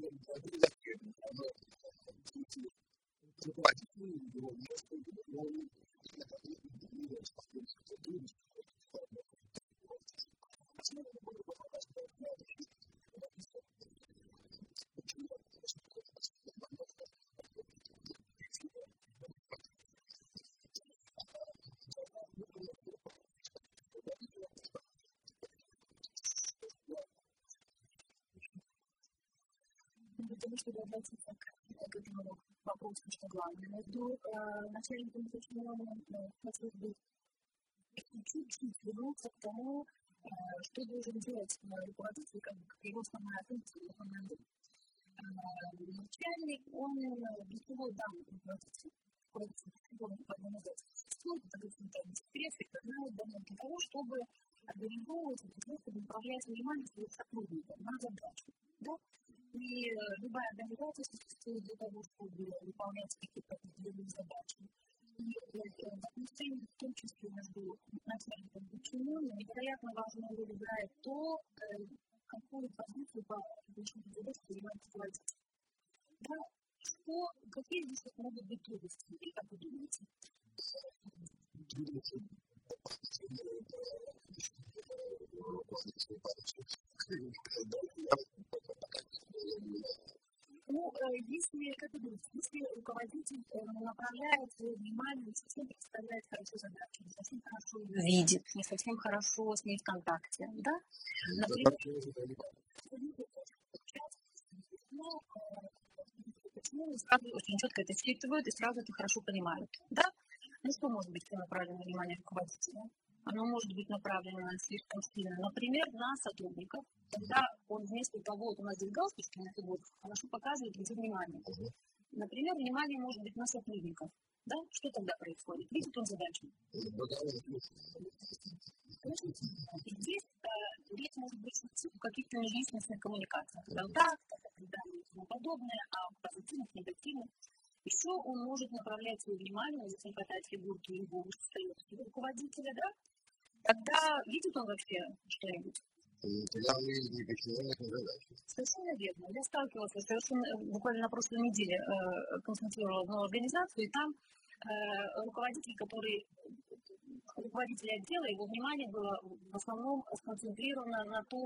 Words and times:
kingdom 0.00 0.65
вопросу, 32.64 33.02
что 33.08 33.26
главное, 33.28 33.68
между 33.68 34.12
э, 34.12 34.18
начальником 34.70 35.26
и 35.26 35.30
подчиненным 35.30 36.02
э, 36.08 36.30
хотелось 36.42 36.74
бы 36.74 36.92
чуть-чуть 37.94 38.76
вернуться 38.82 39.28
к 39.30 39.38
тому, 39.40 39.86
э, 40.24 40.28
что 40.62 40.84
должен 40.84 41.18
делать 41.20 41.58
руководитель, 41.62 42.40
как 42.40 42.56
его 42.82 43.00
основная 43.00 43.42
функция, 43.48 43.82
его 43.82 43.92
команды. 43.96 44.36
Э, 44.36 45.22
начальник, 45.78 46.62
он 46.72 46.94
для 46.96 47.58
чего 47.66 47.90
дан 47.90 48.24
руководитель? 48.30 48.90
Для 53.46 53.56
того, 53.56 53.78
чтобы 53.80 54.16
организовывать, 54.66 55.40
чтобы 55.82 56.00
управлять 56.00 56.46
вниманием 56.46 56.86
своих 56.86 57.12
сотрудников 57.12 57.78
на 57.78 57.92
задачу. 58.00 58.46
Да? 58.80 58.92
И 59.56 59.88
любая 60.20 60.44
организация 60.52 61.04
существует 61.04 61.64
для 61.64 61.76
того, 61.76 62.02
чтобы 62.02 62.44
выполнять 62.60 63.16
какие-то 63.16 63.54
определенные 63.56 64.10
задачи. 64.10 64.68
И 65.16 65.32
отношения, 65.88 66.60
в 66.60 66.76
том 66.76 66.92
числе 66.92 67.30
между 67.30 67.78
начальником 68.04 68.64
и 68.64 68.76
подчиненным, 68.76 69.38
невероятно 69.38 69.90
важную 69.96 70.36
роль 70.36 70.52
играет 70.52 70.90
то, 71.00 71.40
какую 72.26 72.68
позицию 72.68 73.24
по 73.24 73.40
решению 73.74 74.12
задач 74.12 74.36
принимает 74.46 74.84
руководитель. 74.84 75.36
Да? 76.20 76.36
Что, 76.78 77.30
какие 77.50 77.84
здесь 77.86 78.12
могут 78.18 78.44
быть 78.46 78.62
трудности, 78.62 79.14
и 79.14 79.32
как 79.32 79.50
вы 79.50 79.56
думаете? 79.56 80.04
Трудности 81.70 82.20
ну, 90.68 90.92
если, 91.28 91.75
как 91.86 91.94
вы 91.94 92.00
думаете, 92.00 92.30
если 92.32 92.64
руководитель 92.74 93.44
направляет 93.80 94.52
свое 94.52 94.74
внимание, 94.74 95.26
не 95.26 95.34
совсем 95.34 95.66
представляет 95.66 96.24
хорошо 96.28 96.56
задачу, 96.56 97.04
не 97.04 97.10
совсем 97.10 97.40
хорошо 97.44 97.78
видит, 97.80 98.42
не 98.54 98.64
совсем 98.64 98.96
хорошо 98.96 99.54
с 99.54 99.64
ней 99.64 99.78
в 99.78 99.82
контакте, 99.82 100.48
да? 100.54 100.72
Например, 101.36 101.72
почему 106.54 106.98
сразу 106.98 107.24
очень 107.32 107.58
четко 107.58 107.82
это 107.82 107.94
считывают 107.94 108.46
и 108.46 108.50
сразу 108.50 108.80
это 108.80 108.92
хорошо 108.92 109.20
понимают, 109.20 109.70
да? 109.90 110.04
Ну, 110.62 110.72
что 110.72 110.88
может 110.88 111.12
быть 111.12 111.30
направлено 111.30 111.78
внимание 111.78 112.16
руководителя? 112.16 112.82
Оно 113.26 113.42
может 113.44 113.72
быть 113.74 113.88
направлено 113.88 114.46
слишком 114.58 115.02
сильно, 115.02 115.34
например, 115.42 115.86
на 115.92 116.14
сотрудников, 116.22 116.84
когда 117.10 117.42
он 117.66 117.82
вместо 117.82 118.20
того, 118.22 118.54
вот 118.54 118.58
у 118.60 118.62
нас 118.62 118.76
здесь 118.76 118.92
галстучки 118.92 119.38
на 119.42 119.50
фигурах, 119.50 119.86
хорошо 120.00 120.28
показывает, 120.30 120.74
где 120.74 120.94
внимание. 120.94 121.42
Например, 122.12 122.54
внимание 122.54 122.98
может 123.00 123.20
быть 123.22 123.34
на 123.34 123.46
сотрудников. 123.46 124.10
Да? 124.46 124.56
Что 124.70 124.90
тогда 124.94 125.12
происходит? 125.18 125.66
Видит 125.72 125.90
он 125.98 126.06
задачу? 126.06 126.46
Здесь 129.90 130.26
э, 130.42 130.48
речь 130.94 131.16
может 131.16 131.38
быть 131.42 131.58
о 131.66 131.98
каких-то 131.98 132.38
межличностных 132.38 132.98
коммуникациях, 133.00 133.64
контактах, 133.66 134.38
и 134.56 134.66
тому 134.70 135.26
подобное, 135.26 135.82
а 135.90 136.14
позитивных, 136.22 136.68
негативных. 136.74 137.28
Еще 137.84 138.10
он 138.10 138.38
может 138.42 138.70
направлять 138.70 139.20
свое 139.20 139.38
внимание, 139.38 139.86
если 139.86 140.10
хватает 140.10 140.44
фигурки 140.46 140.90
его 140.90 141.24
руководителя, 141.90 142.72
да, 142.74 142.88
Тогда 143.66 143.98
видит 144.26 144.54
он 144.54 144.66
вообще 144.70 144.98
что-нибудь? 145.26 145.78
Тогда 146.22 146.72
мы 146.80 146.92
не 147.12 147.22
подчиненных 147.26 147.76
не 147.82 147.90
задачи. 147.90 148.30
Совершенно 148.46 148.92
верно. 148.94 149.24
Я 149.30 149.42
сталкивалась 149.42 149.92
совершенно 149.92 150.46
буквально 150.70 151.06
на 151.06 151.10
прошлой 151.10 151.42
неделе 151.44 151.76
э, 151.76 151.82
консультировала 152.46 153.02
одну 153.02 153.26
организацию, 153.26 153.86
и 153.86 153.90
там 153.90 154.08
э, 154.10 154.70
руководитель, 155.22 155.76
который 155.76 156.24
руководитель 157.36 157.90
отдела, 158.00 158.26
его 158.32 158.44
внимание 158.46 158.88
было 158.88 159.12
в 159.22 159.56
основном 159.56 160.02
сконцентрировано 160.14 161.04
на 161.10 161.20
то, 161.28 161.40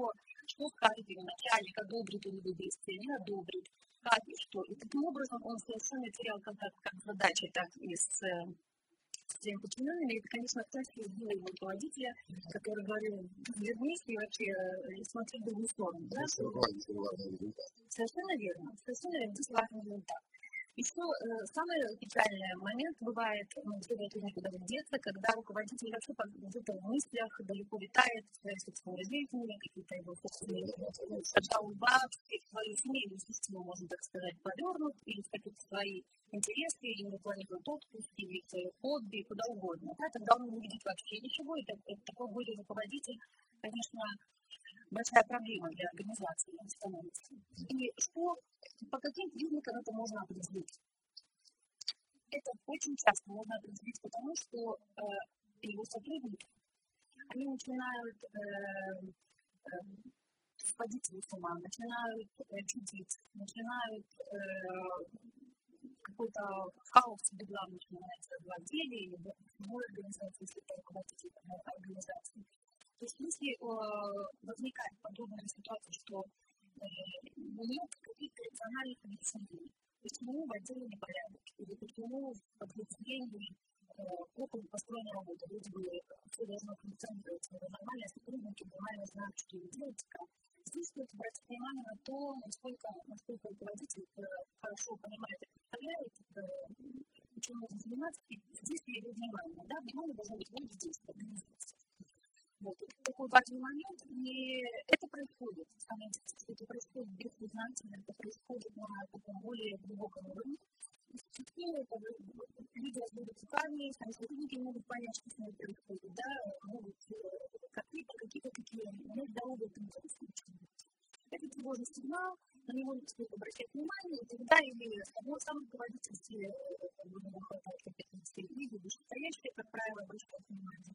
что 0.47 0.69
скажет 0.77 1.07
ему 1.09 1.25
начальник, 1.25 1.77
одобрит 1.81 2.23
он 2.31 2.37
его 2.39 2.53
действия, 2.55 2.97
не 3.01 3.11
одобрит, 3.17 3.67
как 4.01 4.23
и 4.23 4.35
что. 4.45 4.63
И 4.71 4.75
таким 4.77 5.03
образом 5.05 5.41
он 5.43 5.57
совершенно 5.59 6.09
терял 6.15 6.39
контакт 6.41 6.77
как 6.85 6.95
с 6.95 7.05
задачей, 7.05 7.51
так 7.53 7.69
и 7.77 7.91
с 7.97 8.23
своими 9.41 9.61
подчиненными. 9.61 10.19
Это, 10.19 10.29
конечно, 10.29 10.63
та 10.71 10.81
сила 10.85 11.31
его 11.31 11.47
руководителя, 11.47 12.15
который 12.53 12.85
говорил, 12.85 13.29
вернись 13.57 14.03
и 14.07 14.17
вообще 14.17 14.45
э, 14.45 15.05
смотри 15.05 15.41
в 15.41 15.45
другую 15.45 15.69
сторону. 15.69 16.07
Да? 16.11 16.27
Совершенно 17.89 18.37
верно. 18.37 18.73
Совершенно 18.85 19.19
верно. 19.19 19.35
Здесь 19.35 19.51
важный 19.51 19.81
результат. 19.83 20.23
Еще 20.77 21.03
э, 21.03 21.45
самый 21.53 21.97
печальный 21.99 22.55
момент 22.57 22.97
бывает, 23.01 23.49
ну, 23.65 23.81
следует 23.83 24.15
никуда 24.15 24.51
не 24.51 24.67
деться, 24.67 24.97
когда 24.99 25.29
руководитель 25.35 25.91
вообще 25.93 26.15
где-то 26.49 26.73
в 26.73 26.83
мыслях 26.87 27.31
далеко 27.45 27.79
летает, 27.79 28.25
своей 28.41 28.59
собственной 28.59 29.05
жизнью, 29.05 29.49
какие-то 29.61 29.95
его 29.97 30.15
собственные 30.15 30.67
шага 30.67 31.61
свою 32.51 32.77
семейную 32.77 33.19
систему, 33.19 33.65
можно 33.65 33.87
так 33.89 34.03
сказать, 34.03 34.37
повернут, 34.43 34.95
или 35.07 35.23
в 35.23 35.31
какие-то 35.31 35.61
свои 35.69 36.03
интересы, 36.33 36.87
или 36.87 37.17
планирует 37.19 37.67
отпуск, 37.67 38.11
или 38.17 38.43
свои 38.49 38.71
хобби, 38.81 39.23
куда 39.23 39.45
угодно. 39.49 39.93
Да, 39.99 40.07
тогда 40.13 40.37
он 40.37 40.51
не 40.51 40.61
видит 40.61 40.83
вообще 40.85 41.19
ничего, 41.21 41.57
и 41.57 41.65
такой 42.07 42.29
более 42.31 42.57
руководитель, 42.57 43.19
конечно, 43.61 44.01
большая 44.91 45.25
проблема 45.25 45.69
для 45.71 45.89
организации 45.89 46.53
становится. 46.69 47.35
И 47.57 47.93
что, 47.99 48.37
по 48.91 48.99
каким 48.99 49.31
признакам 49.31 49.77
это 49.79 49.93
можно 49.93 50.23
определить? 50.23 50.81
Это 52.31 52.51
очень 52.67 52.95
часто 52.97 53.31
можно 53.31 53.57
определить, 53.57 54.01
потому 54.03 54.35
что 54.37 54.77
э, 54.77 55.03
его 55.63 55.85
сотрудники, 55.85 56.47
они 57.29 57.47
начинают 57.47 58.17
э, 58.23 59.07
э, 59.67 60.11
сходить 60.57 61.07
с 61.07 61.33
ума, 61.33 61.55
начинают 61.59 62.31
э, 62.39 62.63
чудить, 62.67 63.19
начинают 63.35 64.07
э, 64.21 65.21
какой-то 66.03 66.43
хаос 66.91 67.33
бедла 67.33 67.67
начинается 67.69 68.35
в 68.45 68.51
отделе 68.53 68.99
или 69.07 69.17
в 69.17 69.33
самой 69.59 69.85
организации, 69.87 70.43
если 70.43 70.63
это 70.63 70.75
руководитель 70.77 71.31
организации. 71.65 72.45
То 73.01 73.09
есть 73.09 73.17
если 73.17 73.57
э, 73.57 73.67
возникает 74.45 74.93
подобная 75.01 75.49
ситуация, 75.49 75.93
что 76.05 76.21
э, 76.21 76.85
нет 77.41 77.91
каких-то 77.97 78.45
рациональных 78.45 78.99
объяснений, 79.09 79.73
почему 80.05 80.45
в 80.45 80.53
отделе 80.53 80.85
непорядок, 80.85 81.41
или 81.57 81.75
почему 81.81 82.35
в 82.37 82.41
подразделении 82.61 83.57
плохо 84.37 84.59
э, 84.61 84.69
построена 84.69 85.13
работа, 85.17 85.49
вроде 85.49 85.71
бы 85.73 85.81
все 86.29 86.45
должно 86.45 86.77
функционировать 86.77 87.49
нормально, 87.73 88.05
сотрудники 88.13 88.65
нормально 88.69 89.05
знают, 89.09 89.37
что 89.41 89.57
делать, 89.57 90.05
как. 90.13 90.29
Здесь 90.69 90.89
стоит 90.93 91.09
обратить 91.15 91.49
внимание 91.49 91.85
на 91.89 91.97
то, 92.05 92.37
насколько, 92.45 92.87
насколько 93.09 93.49
руководитель 93.49 94.05
хорошо 94.61 94.93
понимает 95.01 95.41
представляет, 95.41 96.13
чем 97.41 97.57
нужно 97.65 97.79
заниматься, 97.81 98.21
и 98.29 98.37
здесь 98.61 98.85
его 98.93 99.09
внимание. 99.09 99.65
Да, 99.65 99.81
внимание 99.81 100.15
должно 100.15 100.37
быть 100.37 100.51
вот 100.53 100.69
здесь, 100.69 101.01
в 101.01 101.09
Вот. 102.61 102.77
Такой 103.05 103.29
важный 103.29 103.59
момент, 103.59 104.01
и 104.05 104.61
это 104.89 105.07
происходит. 105.09 105.67
Это 106.49 106.65
происходит 106.67 107.09
бессознательно, 107.17 107.97
это 107.97 108.13
происходит 108.13 108.77
на 108.77 108.87
таком 109.13 109.41
более 109.41 109.79
глубоком 109.79 110.27
уровне. 110.29 110.57
Постепенно 111.09 111.79
это 111.81 111.97
люди 112.77 112.99
разводят 113.01 113.41
руками, 113.41 113.91
сами 113.97 114.13
сотрудники 114.13 114.57
могут 114.61 114.85
понять, 114.87 115.17
что 115.17 115.31
с 115.31 115.39
ними 115.39 115.53
происходит, 115.57 116.13
да, 116.15 116.31
могут 116.69 116.95
какие-то, 117.73 118.13
какие-то 118.19 118.51
такие, 118.55 118.85
дороги 119.09 119.67
к 119.67 119.73
этому 119.73 119.91
случаю. 120.07 120.55
Это 121.31 121.49
тревожный 121.49 121.87
сигнал, 121.87 122.37
на 122.69 122.73
него 122.77 122.95
стоит 123.07 123.33
обращать 123.33 123.73
внимание, 123.73 124.21
и 124.21 124.27
тогда 124.37 124.57
или 124.61 125.01
сам 125.41 125.57
руководитель, 125.65 126.13
если 126.13 126.37
не 126.37 127.41
хватает 127.41 127.81
компетенции, 127.85 128.45
или 128.45 128.77
вышестоящие, 128.77 129.51
как 129.57 129.71
правило, 129.71 130.03
обращают 130.05 130.45
внимание 130.49 130.95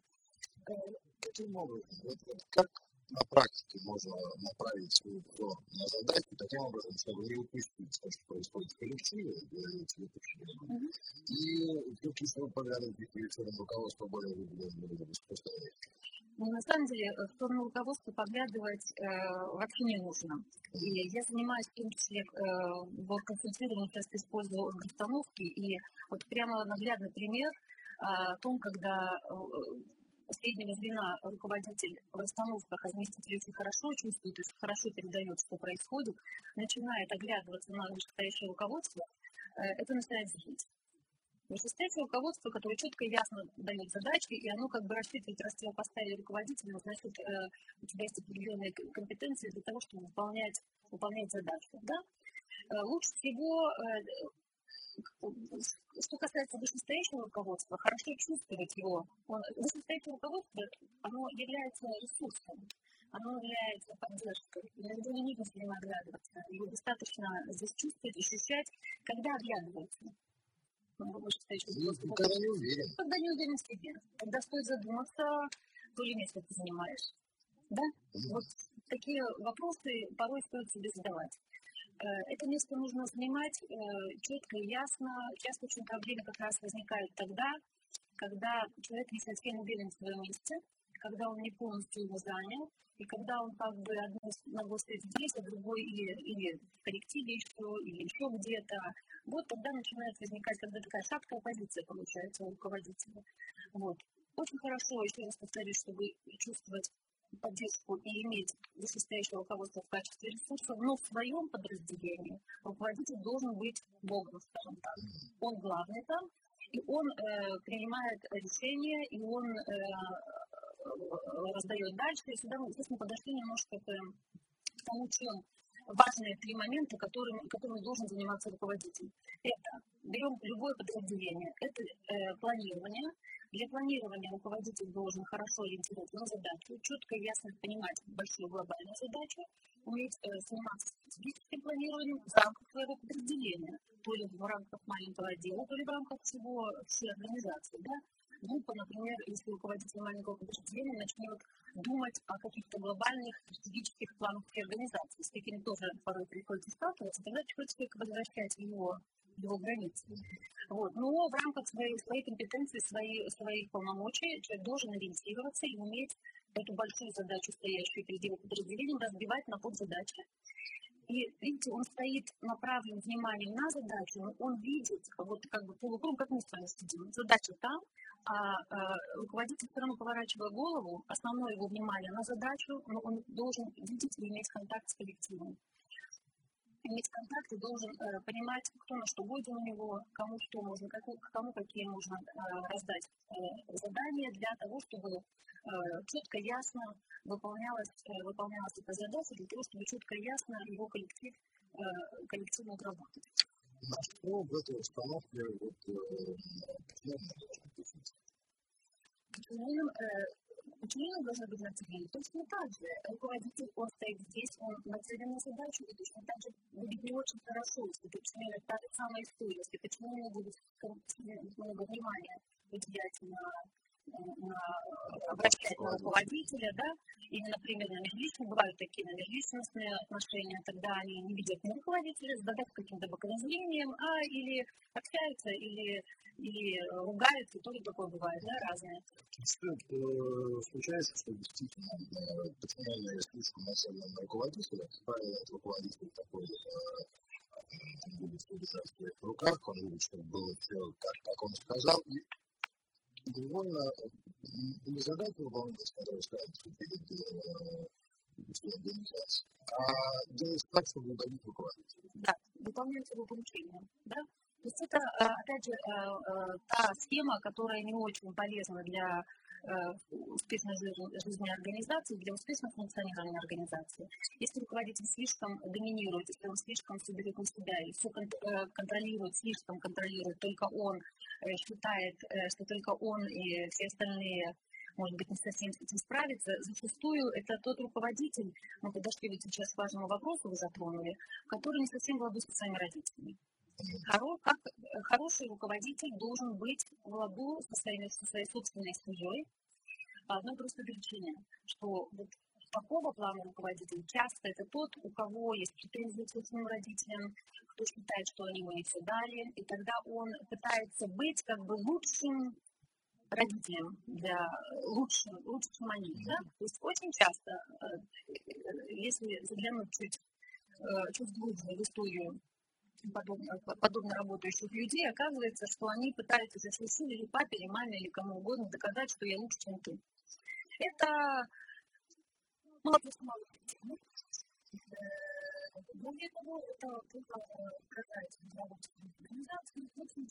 каким 1.20 1.56
образом? 1.56 1.88
Вот, 2.04 2.18
вот 2.28 2.40
как 2.50 2.68
на 3.12 3.22
практике 3.30 3.78
можно 3.86 4.16
направить 4.42 4.94
свой 4.94 5.22
взор 5.30 5.54
на 5.72 5.86
задачу 5.88 6.36
таким 6.38 6.62
образом, 6.62 6.92
чтобы 6.98 7.22
не 7.28 7.36
упустить 7.38 8.00
то, 8.02 8.10
что 8.10 8.22
происходит 8.28 8.72
в 8.72 8.78
коллективе, 8.78 9.34
говорите, 9.52 10.02
mm-hmm. 10.02 10.90
и 11.30 11.96
какие 12.02 12.42
вы 12.42 12.50
поглядываете 12.50 13.06
коллективным 13.14 13.56
руководством 13.60 14.10
более 14.10 14.36
выгодно 14.36 15.06
распространять? 15.06 15.74
Ну, 16.38 16.52
на 16.52 16.62
самом 16.62 16.86
деле, 16.86 17.08
в 17.16 17.34
сторону 17.36 17.64
руководства 17.64 18.12
поглядывать 18.12 18.92
э, 19.00 19.08
вообще 19.56 19.84
не 19.86 20.04
нужно. 20.04 20.36
И 20.74 21.08
я 21.08 21.22
занимаюсь 21.30 21.70
в 21.70 21.78
том 21.80 21.90
числе, 21.92 22.20
э, 22.20 22.26
вот 23.08 23.22
консультированием 23.24 23.90
часто 23.90 24.18
использую 24.18 24.68
расстановки, 24.84 25.44
и 25.44 25.78
вот 26.10 26.26
прямо 26.28 26.66
наглядный 26.66 27.12
пример 27.14 27.48
э, 27.48 28.34
о 28.34 28.38
том, 28.42 28.60
когда 28.60 29.16
среднего 30.33 30.74
звена 30.74 31.18
руководитель 31.22 31.95
в 32.12 32.18
расстановках, 32.18 32.80
очень 32.86 33.54
хорошо 33.54 33.94
чувствует, 33.94 34.39
очень 34.39 34.57
хорошо 34.57 34.89
передает, 34.95 35.38
что 35.39 35.57
происходит, 35.57 36.16
начинает 36.56 37.10
оглядываться 37.12 37.72
на 37.74 37.86
вышестоящее 37.94 38.50
руководство, 38.50 39.04
э, 39.04 39.62
это 39.77 39.94
начинает 39.94 40.27
злить. 40.30 40.66
Вышестоящее 41.45 42.10
руководство, 42.10 42.50
которое 42.50 42.75
четко 42.75 43.06
и 43.06 43.13
ясно 43.13 43.38
дает 43.57 43.89
задачи, 43.94 44.33
и 44.33 44.50
оно 44.50 44.66
как 44.68 44.81
бы 44.89 44.95
рассчитывает 44.95 45.38
раздел 45.38 45.74
поставили 45.77 46.18
руководителя, 46.18 46.74
значит, 46.81 47.13
э, 47.22 47.25
у 47.81 47.86
тебя 47.86 48.04
есть 48.04 48.18
определенные 48.18 48.74
компетенции 48.74 49.54
для 49.54 49.62
того, 49.62 49.77
чтобы 49.86 50.10
выполнять, 50.10 50.57
выполнять 50.89 51.30
задачу. 51.30 51.69
Да? 51.86 51.98
Э, 52.74 52.81
лучше 52.89 53.13
всего 53.13 53.69
что 54.96 56.18
касается 56.18 56.58
вышестоящего 56.58 57.24
руководства, 57.24 57.78
хорошо 57.78 58.12
чувствовать 58.18 58.74
его. 58.78 59.06
Он, 59.28 59.42
вышестоящее 59.56 60.14
руководство, 60.14 60.64
оно 61.02 61.28
является 61.30 61.88
ресурсом, 62.02 62.58
оно 63.12 63.38
является 63.38 63.92
поддержкой. 64.00 64.64
Иногда 64.76 65.10
не 65.12 65.24
нужно 65.24 65.46
с 65.46 65.56
ним 65.56 65.72
оглядываться. 65.72 66.40
Его 66.50 66.66
достаточно 66.68 67.28
здесь 67.50 67.74
чувствовать, 67.76 68.18
ощущать, 68.18 68.70
когда 69.04 69.30
оглядывается. 69.36 70.06
Когда 70.98 72.36
не 72.40 72.50
уверен. 72.56 72.88
Когда 72.96 73.18
не 73.18 73.32
уверен 73.32 73.56
в 73.56 73.68
себе. 73.68 73.92
Когда 74.18 74.40
стоит 74.40 74.66
задуматься, 74.66 75.24
то 75.96 76.04
ли 76.04 76.16
место 76.16 76.40
ты 76.42 76.54
занимаешь. 76.56 77.16
Да? 77.70 77.84
Mm-hmm. 77.84 78.32
Вот 78.32 78.46
такие 78.88 79.24
вопросы 79.40 79.92
порой 80.18 80.42
стоит 80.44 80.72
себе 80.72 80.90
задавать. 80.94 81.34
Э, 82.00 82.08
это 82.28 82.46
место 82.48 82.76
нужно 82.76 83.06
занимать 83.06 83.56
э, 83.64 83.76
четко 84.22 84.58
и 84.58 84.68
ясно. 84.68 85.08
Часто 85.40 85.66
очень 85.66 85.86
проблемы 85.86 86.24
как 86.26 86.40
раз 86.40 86.62
возникают 86.62 87.12
тогда, 87.16 87.50
когда 88.16 88.64
человек 88.82 89.12
не 89.12 89.20
совсем 89.20 89.60
уверен 89.60 89.90
в 89.90 89.98
своем 89.98 90.22
месте, 90.22 90.56
когда 91.00 91.30
он 91.30 91.38
не 91.40 91.52
полностью 91.52 92.04
его 92.04 92.18
занял, 92.18 92.70
и 92.98 93.04
когда 93.06 93.44
он 93.44 93.52
как 93.56 93.76
бы 93.80 93.94
одной 93.96 94.32
ногой 94.46 94.80
стоит 94.80 95.04
здесь, 95.04 95.36
а 95.36 95.42
другой 95.44 95.82
или, 95.84 96.16
или 96.20 96.58
в 96.58 96.84
коллективе 96.84 97.34
еще, 97.36 97.68
или 97.84 98.04
еще 98.04 98.26
где-то, 98.32 98.78
вот 99.26 99.48
тогда 99.48 99.72
начинает 99.72 100.16
возникать 100.20 100.60
когда 100.60 100.80
такая 100.80 101.04
шаткая 101.04 101.40
позиция 101.42 101.84
получается 101.86 102.44
у 102.44 102.50
руководителя. 102.52 103.22
Вот. 103.74 103.98
Очень 104.36 104.60
хорошо, 104.60 105.04
еще 105.04 105.24
раз 105.24 105.36
повторюсь, 105.38 105.80
чтобы 105.80 106.04
чувствовать 106.40 106.92
поддержку 107.36 107.96
и 107.96 108.10
иметь 108.24 108.54
вышестоящего 108.76 109.40
руководства 109.40 109.82
в 109.82 109.90
качестве 109.90 110.30
ресурса, 110.30 110.74
но 110.76 110.96
в 110.96 111.06
своем 111.08 111.48
подразделении 111.50 112.40
руководитель 112.64 113.22
должен 113.22 113.56
быть 113.56 113.84
богом, 114.04 114.40
скажем 114.40 114.76
так. 114.82 114.98
Он 115.40 115.56
главный 115.60 116.04
там, 116.08 116.30
и 116.72 116.80
он 116.88 117.06
э, 117.08 117.60
принимает 117.64 118.20
решения, 118.32 119.08
и 119.10 119.22
он 119.22 119.46
э, 119.46 119.64
раздает 120.86 121.96
дальше. 121.96 122.24
И 122.28 122.38
сюда 122.38 122.58
мы, 122.60 122.68
мы 122.68 122.98
подошли 122.98 123.34
немножко 123.34 123.78
к, 123.80 123.86
к 123.86 124.82
тому, 124.84 125.08
чем 125.10 125.34
важные 125.88 126.36
три 126.42 126.54
момента, 126.56 126.98
которыми, 126.98 127.48
которыми 127.48 127.82
должен 127.82 128.08
заниматься 128.08 128.50
руководитель. 128.50 129.10
Это 129.44 129.72
берем 130.04 130.34
любое 130.42 130.74
подразделение, 130.74 131.54
это 131.62 131.82
э, 131.84 132.36
планирование, 132.42 133.10
для 133.56 133.68
планирования 133.72 134.30
руководитель 134.36 134.92
должен 134.92 135.24
хорошо 135.31 135.63
ориентироваться 135.63 136.19
на 136.19 136.28
задачу, 136.28 136.75
четко 136.84 137.16
и 137.16 137.24
ясно 137.24 137.50
понимать 137.63 138.00
большую 138.12 138.52
глобальную 138.52 138.98
задачу, 139.00 139.40
уметь 139.88 140.18
э, 140.19 140.28
заниматься 140.44 140.92
стратегическим 140.92 141.60
планированием 141.63 142.19
в 142.19 142.36
рамках 142.36 142.66
своего 142.68 142.94
подразделения, 143.00 143.75
то 144.04 144.12
ли 144.12 144.24
в 144.28 144.44
рамках 144.44 144.81
маленького 144.84 145.28
отдела, 145.31 145.63
то 145.63 145.75
ли 145.75 145.84
в 145.88 145.94
рамках 145.96 146.19
всего, 146.19 146.68
всей 146.84 147.10
организации. 147.16 147.80
Да? 147.80 147.96
Группа, 148.44 148.75
например, 148.75 149.16
если 149.31 149.48
руководитель 149.56 150.04
маленького 150.04 150.36
подразделения 150.36 151.00
начнет 151.00 151.40
думать 151.80 152.18
о 152.28 152.36
каких-то 152.36 152.75
глобальных 152.78 153.34
стратегических 153.48 154.10
планах 154.19 154.44
организации, 154.51 155.24
с 155.24 155.31
какими 155.31 155.63
тоже 155.63 155.88
порой 156.04 156.28
приходится 156.28 156.75
сталкиваться, 156.75 157.24
тогда 157.24 157.40
только 157.48 157.96
возвращать 158.04 158.54
его 158.60 159.00
его 159.38 159.58
границы. 159.58 160.06
Вот. 160.70 160.96
Но 160.96 161.08
в 161.30 161.34
рамках 161.34 161.68
своей, 161.68 161.98
своей 162.00 162.24
компетенции, 162.24 162.80
своей, 162.80 163.30
своих 163.30 163.70
полномочий 163.72 164.42
человек 164.42 164.66
должен 164.66 164.92
ориентироваться 164.92 165.66
и 165.66 165.78
уметь 165.78 166.16
эту 166.56 166.74
большую 166.74 167.12
задачу, 167.12 167.52
стоящую 167.52 168.06
перед 168.06 168.24
его 168.24 168.38
подразделением, 168.38 168.98
разбивать 168.98 169.48
на 169.48 169.58
подзадачи. 169.60 170.24
И, 171.08 171.30
видите, 171.40 171.70
он 171.70 171.84
стоит 171.84 172.26
направлен 172.42 172.98
вниманием 172.98 173.54
на 173.54 173.70
задачу, 173.70 174.26
но 174.26 174.34
он 174.40 174.60
видит, 174.62 175.06
вот 175.20 175.40
как 175.52 175.64
бы 175.66 175.76
полукруг, 175.76 176.18
как 176.18 176.30
мы 176.32 176.42
с 176.42 176.52
вами 176.52 176.66
сидим, 176.66 177.06
задача 177.14 177.54
там, 177.62 177.80
а, 178.26 178.58
а 178.74 178.98
руководитель 179.22 179.70
все 179.70 179.80
равно 179.82 179.96
поворачивая 179.98 180.50
голову, 180.50 181.04
основное 181.08 181.54
его 181.54 181.68
внимание 181.68 182.12
на 182.12 182.24
задачу, 182.24 182.82
но 182.88 183.00
он 183.04 183.22
должен 183.28 183.66
видеть 183.78 184.18
и 184.18 184.28
иметь 184.30 184.50
контакт 184.50 184.90
с 184.90 184.96
коллективом 184.96 185.56
иметь 186.86 187.10
контакт 187.10 187.52
и 187.52 187.58
должен 187.58 187.92
э, 187.92 188.22
понимать, 188.26 188.66
кто 188.80 188.96
на 188.96 189.06
что 189.06 189.24
годен 189.24 189.56
у 189.58 189.66
него, 189.66 190.00
кому 190.14 190.38
что 190.40 190.62
можно, 190.62 190.88
как, 190.90 191.04
кому 191.34 191.52
какие 191.54 191.88
можно 191.88 192.16
э, 192.16 192.22
раздать 192.70 193.06
э, 193.30 193.34
задания 193.74 194.32
для 194.32 194.52
того, 194.60 194.80
чтобы 194.80 195.10
э, 195.18 195.22
четко, 196.08 196.38
ясно 196.38 196.82
выполнялась, 197.26 197.89
э, 198.06 198.12
выполнялась 198.24 198.77
эта 198.77 198.94
задача, 198.94 199.34
для 199.36 199.48
того, 199.48 199.63
чтобы 199.63 199.86
четко 199.86 200.15
ясно 200.15 200.56
его 200.68 200.88
коллектив, 200.88 201.34
э, 201.34 201.77
коллективно 202.27 202.74
отработать. 202.74 203.25
На 203.86 203.98
что 204.01 204.42
в 204.42 204.54
этой 204.54 204.80
установке 204.80 205.42
вот, 205.60 205.77
э, 205.89 205.94
подчиненным 209.36 209.89
э, 209.89 210.45
Учение 210.86 211.18
должно 211.25 211.48
быть 211.48 211.62
нацелено 211.62 212.08
точно 212.13 212.46
так 212.46 212.70
же. 212.70 212.86
Руководитель, 213.10 213.72
он 213.74 213.89
стоит 213.89 214.20
здесь, 214.30 214.54
он 214.60 214.75
нацелен 214.86 215.34
на 215.34 215.39
задачу, 215.39 215.82
и 215.82 215.96
точно 215.98 216.22
так 216.30 216.38
же 216.46 216.50
будет 216.77 217.01
не 217.01 217.12
очень 217.12 217.42
хорошо, 217.44 217.88
если 217.88 218.08
подчиненный 218.08 218.62
та 218.68 218.77
же 218.77 218.88
самая 218.94 219.24
история, 219.24 219.58
если 219.58 219.77
подчиненный 219.82 220.30
будет 220.30 220.54
много 221.58 221.82
внимания 221.89 222.38
уделять 222.70 223.18
на 223.22 223.42
на, 224.08 225.32
обращать 225.32 225.80
на 225.80 225.92
руководителя, 225.98 226.70
да, 226.76 226.90
или, 227.30 227.48
например, 227.50 227.90
на 227.90 228.00
межличные, 228.02 228.50
бывают 228.50 228.78
такие 228.78 229.06
на 229.06 229.16
межличностные 229.18 229.90
отношения, 229.96 230.62
тогда 230.66 230.90
они 231.02 231.22
не 231.22 231.34
видят 231.34 231.64
на 231.64 231.74
руководителя, 231.74 232.38
задают 232.38 232.70
каким-то 232.74 233.08
боковым 233.08 233.38
зрением, 233.40 233.92
а 233.92 234.22
или 234.30 234.66
общаются, 234.94 235.50
или, 235.50 236.04
или 236.38 236.80
ругаются, 236.94 237.60
тоже 237.60 237.80
такое 237.82 238.08
бывает, 238.08 238.42
да, 238.44 238.56
разное. 238.70 239.02
Случается, 240.70 241.16
что 241.18 241.32
действительно 241.34 241.92
подчиненные 242.62 243.22
слишком 243.22 243.64
на 243.66 244.22
руководителя, 244.22 244.86
как 244.86 245.06
правило, 245.06 245.34
этот 245.34 245.50
руководитель 245.50 246.10
такой 246.16 246.46
он 248.06 248.18
будет 248.20 248.42
держать 248.50 248.94
в 249.20 249.26
руках, 249.26 249.58
он 249.68 249.76
любит, 249.82 250.02
чтобы 250.02 250.24
было 250.24 250.56
все 250.60 250.76
так, 251.00 251.16
как 251.24 251.44
он 251.44 251.54
сказал, 251.56 252.00
и 252.08 252.20
довольно 253.25 253.91
незадача 254.86 255.44
выполнять, 255.44 255.94
которые 255.96 256.22
ставят 256.22 256.50
перед 256.77 257.01
организацией, 258.38 259.48
а 259.72 260.34
делать 260.34 260.67
так, 260.72 260.88
чтобы 260.88 261.12
угодить 261.12 261.44
руководителю. 261.46 262.10
Да, 262.15 262.34
выполнять 262.60 263.10
его 263.12 263.25
поручения. 263.25 263.82
Да? 264.05 264.17
То 264.65 264.69
есть 264.69 264.81
это, 264.81 264.98
опять 265.22 265.63
же, 265.63 265.72
та 266.65 266.89
схема, 266.98 267.39
которая 267.39 267.84
не 267.84 267.93
очень 267.93 268.34
полезна 268.34 268.81
для 268.81 269.22
успешной 270.10 270.74
жизни 270.74 271.50
организации, 271.53 272.17
для 272.17 272.34
успешного 272.34 272.74
функционирования 272.74 273.38
организации. 273.38 274.10
Если 274.39 274.60
руководитель 274.62 275.05
слишком 275.05 275.60
доминирует, 275.69 276.27
если 276.29 276.48
он 276.50 276.55
слишком 276.55 276.98
все 276.98 277.13
берет 277.13 277.38
на 277.38 277.45
себя 277.45 277.77
и 277.86 277.91
все 277.93 278.10
контролирует, 278.74 279.38
слишком 279.38 279.77
контролирует, 279.77 280.39
только 280.39 280.65
он 280.74 280.98
считает, 281.62 282.17
что 282.50 282.65
только 282.65 282.89
он 283.05 283.22
и 283.27 283.69
все 283.69 283.86
остальные 283.86 284.55
может 284.98 285.17
быть, 285.17 285.29
не 285.29 285.36
совсем 285.36 285.72
с 285.74 285.81
этим 285.81 285.98
справиться. 285.98 286.51
Зачастую 286.62 287.29
это 287.36 287.57
тот 287.62 287.77
руководитель, 287.81 288.51
мы 288.81 288.91
подошли 288.91 289.29
вот 289.29 289.41
сейчас 289.41 289.74
к 289.74 289.77
важному 289.77 290.07
вопросу, 290.07 290.50
вы 290.50 290.55
затронули, 290.55 291.13
который 291.48 291.81
не 291.81 291.88
совсем 291.88 292.17
в 292.17 292.39
со 292.39 292.51
своими 292.51 292.77
родителями. 292.77 293.38
Хоро, 294.08 294.38
как 294.41 294.58
хороший 295.03 295.50
руководитель 295.50 296.17
должен 296.17 296.55
быть 296.55 296.86
в 297.03 297.10
ладу 297.10 297.60
со 297.67 297.75
своей, 297.75 298.10
со 298.10 298.25
своей 298.25 298.46
собственной 298.46 298.94
семьей 298.94 299.46
по 300.27 300.38
одной 300.38 300.55
простой 300.55 300.86
причине, 300.86 301.34
что 301.65 302.08
вот 302.12 302.29
такого 302.72 303.12
плана 303.12 303.44
руководитель 303.44 304.01
часто 304.08 304.48
это 304.48 304.63
тот, 304.72 304.89
у 305.03 305.10
кого 305.10 305.53
есть 305.55 305.75
претензии 305.75 306.24
к 306.24 306.29
собственным 306.29 306.67
родителям, 306.67 307.36
кто 307.67 307.84
считает, 307.86 308.25
что 308.34 308.46
они 308.46 308.60
ему 308.60 308.72
не 308.72 308.84
все 308.84 309.01
дали, 309.01 309.51
и 309.55 309.63
тогда 309.63 309.94
он 310.05 310.29
пытается 310.50 311.08
быть 311.10 311.44
как 311.44 311.60
бы 311.65 311.74
лучшим 311.74 312.55
родителям 313.29 313.98
для 314.08 314.39
лучшим, 314.96 315.36
лучше, 315.44 315.70
чем 315.74 315.89
они. 315.91 316.13
Да? 316.25 316.38
То 316.58 316.63
есть 316.63 316.79
очень 316.82 317.12
часто, 317.12 317.51
э, 317.51 318.00
если 318.88 319.39
заглянуть 319.44 319.91
чуть, 319.91 320.22
э, 320.79 321.12
чуть 321.12 321.34
глубже 321.38 321.75
в 321.75 321.82
историю 321.82 322.39
подобно, 323.14 323.58
подобно 323.80 324.16
работающих 324.16 324.72
людей, 324.72 325.10
оказывается, 325.10 325.66
что 325.68 325.88
они 325.88 326.14
пытаются 326.14 326.60
за 326.60 326.72
свои 326.72 326.88
силы 326.88 327.14
или 327.14 327.26
папе, 327.26 327.58
или 327.58 327.68
маме, 327.68 327.98
или 328.00 328.10
кому 328.10 328.38
угодно 328.38 328.70
доказать, 328.70 329.10
что 329.10 329.26
я 329.26 329.40
лучше, 329.40 329.58
чем 329.60 329.80
ты. 329.80 330.00
Это 330.80 331.48
вопрос 332.84 333.18
малых 333.22 333.48
тем. 333.66 333.98
Более 335.96 336.30
того, 336.30 336.62
это 336.62 336.88
только 337.12 337.40
касается 337.90 338.40
международных 338.44 338.80
организаций, 339.20 339.90
очень 339.96 340.28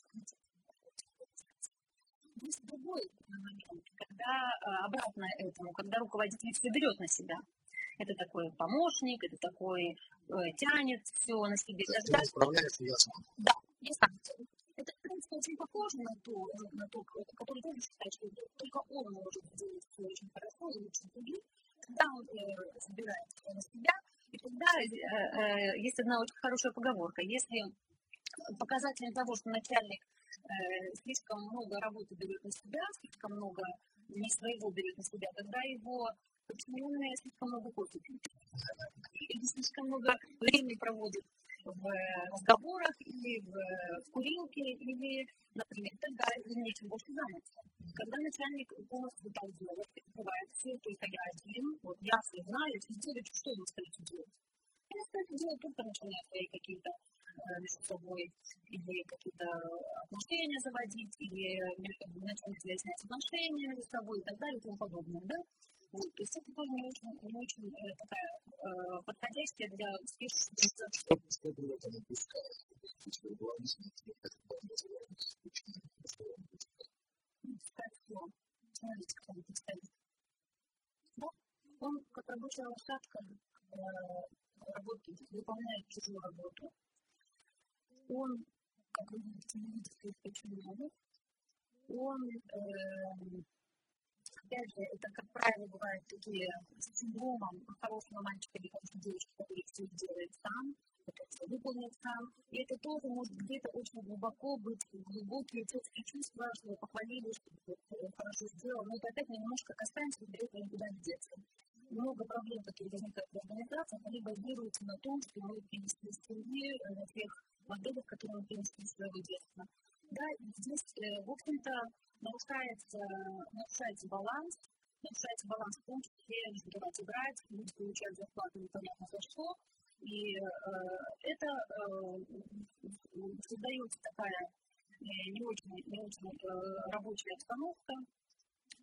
есть 2.45 2.65
другой 2.65 3.09
момент, 3.27 3.83
когда 3.95 4.51
обратно 4.85 5.25
этому, 5.39 5.71
когда 5.73 5.97
руководитель 5.97 6.53
все 6.53 6.69
берет 6.69 6.99
на 6.99 7.07
себя. 7.07 7.37
Это 7.97 8.13
такой 8.15 8.51
помощник, 8.57 9.23
это 9.23 9.37
такой 9.37 9.83
э, 9.87 10.33
тянет 10.57 11.01
все 11.05 11.35
на 11.35 11.55
себе. 11.55 11.83
Даже, 11.87 12.25
справляется 12.25 12.83
ясно. 12.83 13.13
Да, 13.37 13.53
есть 13.81 13.99
санкции. 13.99 14.47
Это, 14.75 14.91
в 14.91 15.01
принципе, 15.01 15.35
очень 15.37 15.55
похоже 15.55 16.03
на 16.03 16.13
то, 16.19 16.35
на 16.73 16.85
то, 16.91 16.99
который 17.03 17.61
тоже 17.61 17.79
считает, 17.79 18.11
что 18.11 18.27
только 18.57 18.79
он 18.89 19.13
может 19.13 19.43
сделать 19.55 19.83
все 19.93 20.03
очень 20.03 20.29
хорошо 20.33 20.69
и 20.75 20.83
лучше 20.83 21.07
других. 21.13 21.41
Когда 21.79 22.03
он 22.11 22.23
э, 22.27 22.79
собирает 22.79 23.29
все 23.31 23.53
на 23.53 23.61
себя, 23.61 23.93
и 24.31 24.37
тогда 24.37 24.67
э, 24.75 24.83
э, 24.83 25.79
есть 25.79 25.99
одна 25.99 26.19
очень 26.19 26.35
хорошая 26.35 26.73
поговорка. 26.73 27.21
Если 27.21 27.71
показателем 28.59 29.13
того, 29.13 29.35
что 29.35 29.49
начальник 29.49 30.03
э, 30.03 30.91
слишком 30.99 31.39
много 31.47 31.79
работы 31.79 32.15
берет 32.15 32.43
на 32.43 32.51
себя, 32.51 32.83
слишком 32.99 33.31
много 33.31 33.63
не 34.09 34.29
своего 34.29 34.71
берет 34.71 34.97
на 34.97 35.03
себя, 35.03 35.27
тогда 35.35 35.59
его 35.63 36.09
подчиненные 36.47 37.15
слишком 37.17 37.49
много 37.49 37.71
кофе. 37.71 37.99
Или 37.99 39.45
слишком 39.45 39.87
много 39.87 40.13
времени 40.39 40.75
проводят 40.77 41.25
в 41.65 41.81
разговорах 42.29 42.95
или 43.01 43.41
в, 43.41 43.49
в 43.49 44.11
курилке, 44.11 44.61
или, 44.61 45.25
например, 45.55 45.93
тогда 45.99 46.25
им 46.45 46.61
нечем 46.61 46.87
больше 46.87 47.09
заняться. 47.09 47.57
Когда 47.95 48.17
начальник 48.21 48.69
полностью 48.87 49.31
так 49.33 49.49
делает, 49.57 49.89
открывает 49.97 50.49
все, 50.53 50.77
то 50.77 50.89
есть 50.89 51.01
я 51.01 51.23
один, 51.33 51.65
вот 51.81 51.97
я 52.01 52.17
все 52.21 52.37
знаю, 52.43 52.73
все 52.79 52.93
делают, 53.01 53.27
что 53.33 53.49
вы 53.49 53.63
остаете 53.65 54.01
делать. 54.05 54.33
Они 54.93 55.01
остаются 55.01 55.35
делать 55.41 55.61
только 55.61 55.81
начиная 55.83 56.23
свои 56.29 56.45
какие-то 56.53 56.91
между 57.59 57.81
собой 57.83 58.31
или 58.69 59.03
какие-то 59.03 59.47
отношения 60.05 60.59
заводить, 60.61 61.15
или 61.19 61.59
начать 62.21 62.63
выяснять 62.63 63.03
отношения 63.03 63.67
между 63.67 63.83
собой 63.89 64.19
и 64.19 64.23
так 64.23 64.37
далее 64.39 64.57
и 64.57 64.61
тому 64.61 64.77
подобное. 64.77 65.21
Да? 65.25 65.35
Вот, 65.95 66.11
то 66.11 66.23
есть 66.23 66.35
это 66.35 66.51
тоже 66.51 66.71
не 66.75 66.83
очень, 66.91 67.07
не 67.23 67.39
очень 67.39 67.71
э, 67.71 67.95
такая 67.95 68.27
э, 68.51 68.99
подходящая 69.05 69.69
для 69.71 69.87
он 79.27 79.43
представит. 79.43 79.87
Да? 81.15 81.27
Он, 81.79 81.93
как 82.11 82.25
рабочая 82.27 82.67
лошадка, 82.67 83.19
э, 83.23 83.79
работает, 84.75 85.19
выполняет 85.31 85.87
чужую 85.87 86.19
работу, 86.19 86.71
он, 88.09 88.43
как 88.91 89.11
вы 89.11 89.19
видите, 89.19 90.11
почему 90.21 90.91
он, 91.87 92.19
э, 92.27 93.55
опять 94.35 94.69
же, 94.75 94.81
это, 94.93 95.07
как 95.13 95.27
правило, 95.31 95.67
бывают 95.67 96.03
такие 96.07 96.47
с 96.79 96.91
синдромом 96.99 97.55
хорошего 97.81 98.21
мальчика 98.21 98.57
или 98.57 98.69
хорошей 98.69 98.99
девушки, 98.99 99.31
который 99.37 99.63
все 99.65 99.83
делает 99.87 100.31
сам, 100.41 100.75
который 101.05 101.29
все 101.29 101.45
выполняет 101.47 101.93
сам. 102.01 102.23
И 102.51 102.63
это 102.63 102.75
тоже 102.81 103.07
может 103.07 103.33
где-то 103.33 103.69
очень 103.73 104.01
глубоко 104.01 104.57
быть, 104.57 104.81
глубокие 104.91 105.63
детские 105.65 106.03
чувства, 106.05 106.49
что 106.59 106.75
похвалили, 106.75 107.31
что 107.31 107.51
хорошо 108.17 108.45
сделал. 108.47 108.83
Но 108.85 108.95
это 108.95 109.07
опять 109.09 109.29
немножко 109.29 109.73
касается, 109.73 110.19
что 110.21 110.31
берет 110.31 110.53
никуда 110.53 110.85
не 110.89 110.99
деться. 111.01 111.35
Много 111.89 112.25
проблем, 112.25 112.63
которые 112.63 112.91
возникают 112.91 113.29
в 113.31 113.37
организациях, 113.37 114.01
они 114.05 114.21
базируются 114.21 114.83
на 114.85 114.97
том, 114.97 115.21
что 115.21 115.39
мы 115.45 115.61
перенесли 115.69 116.11
с 116.11 116.19
семьи, 116.25 116.73
на 116.89 117.05
тех 117.13 117.31
моделях, 117.67 118.05
которые 118.05 118.41
мы 118.41 118.45
перенесли 118.45 118.83
из 118.83 118.91
своего 118.91 119.19
детства. 119.21 119.65
Да, 120.11 120.25
здесь, 120.57 120.85
в 121.25 121.31
общем-то, 121.31 121.71
нарушается, 122.21 122.99
нарушается 123.51 124.07
баланс, 124.07 124.53
нарушается 125.01 125.47
баланс 125.47 125.77
в 125.77 125.85
том 125.85 126.01
числе 126.01 126.37
давать 126.73 126.99
и 126.99 127.05
брать, 127.05 127.39
люди 127.49 127.73
получают 127.75 128.15
зарплату 128.17 128.59
непонятно 128.59 129.05
за 129.11 129.19
что, 129.21 129.45
и 130.01 130.37
э, 130.37 130.45
это 131.23 131.47
э, 131.47 132.25
создается 133.41 133.99
такая 134.01 134.41
э, 134.45 135.05
не 135.33 135.41
очень, 135.41 135.73
не 135.85 135.99
очень 136.01 136.29
э, 136.29 136.91
рабочая 136.91 137.33
обстановка, 137.33 137.93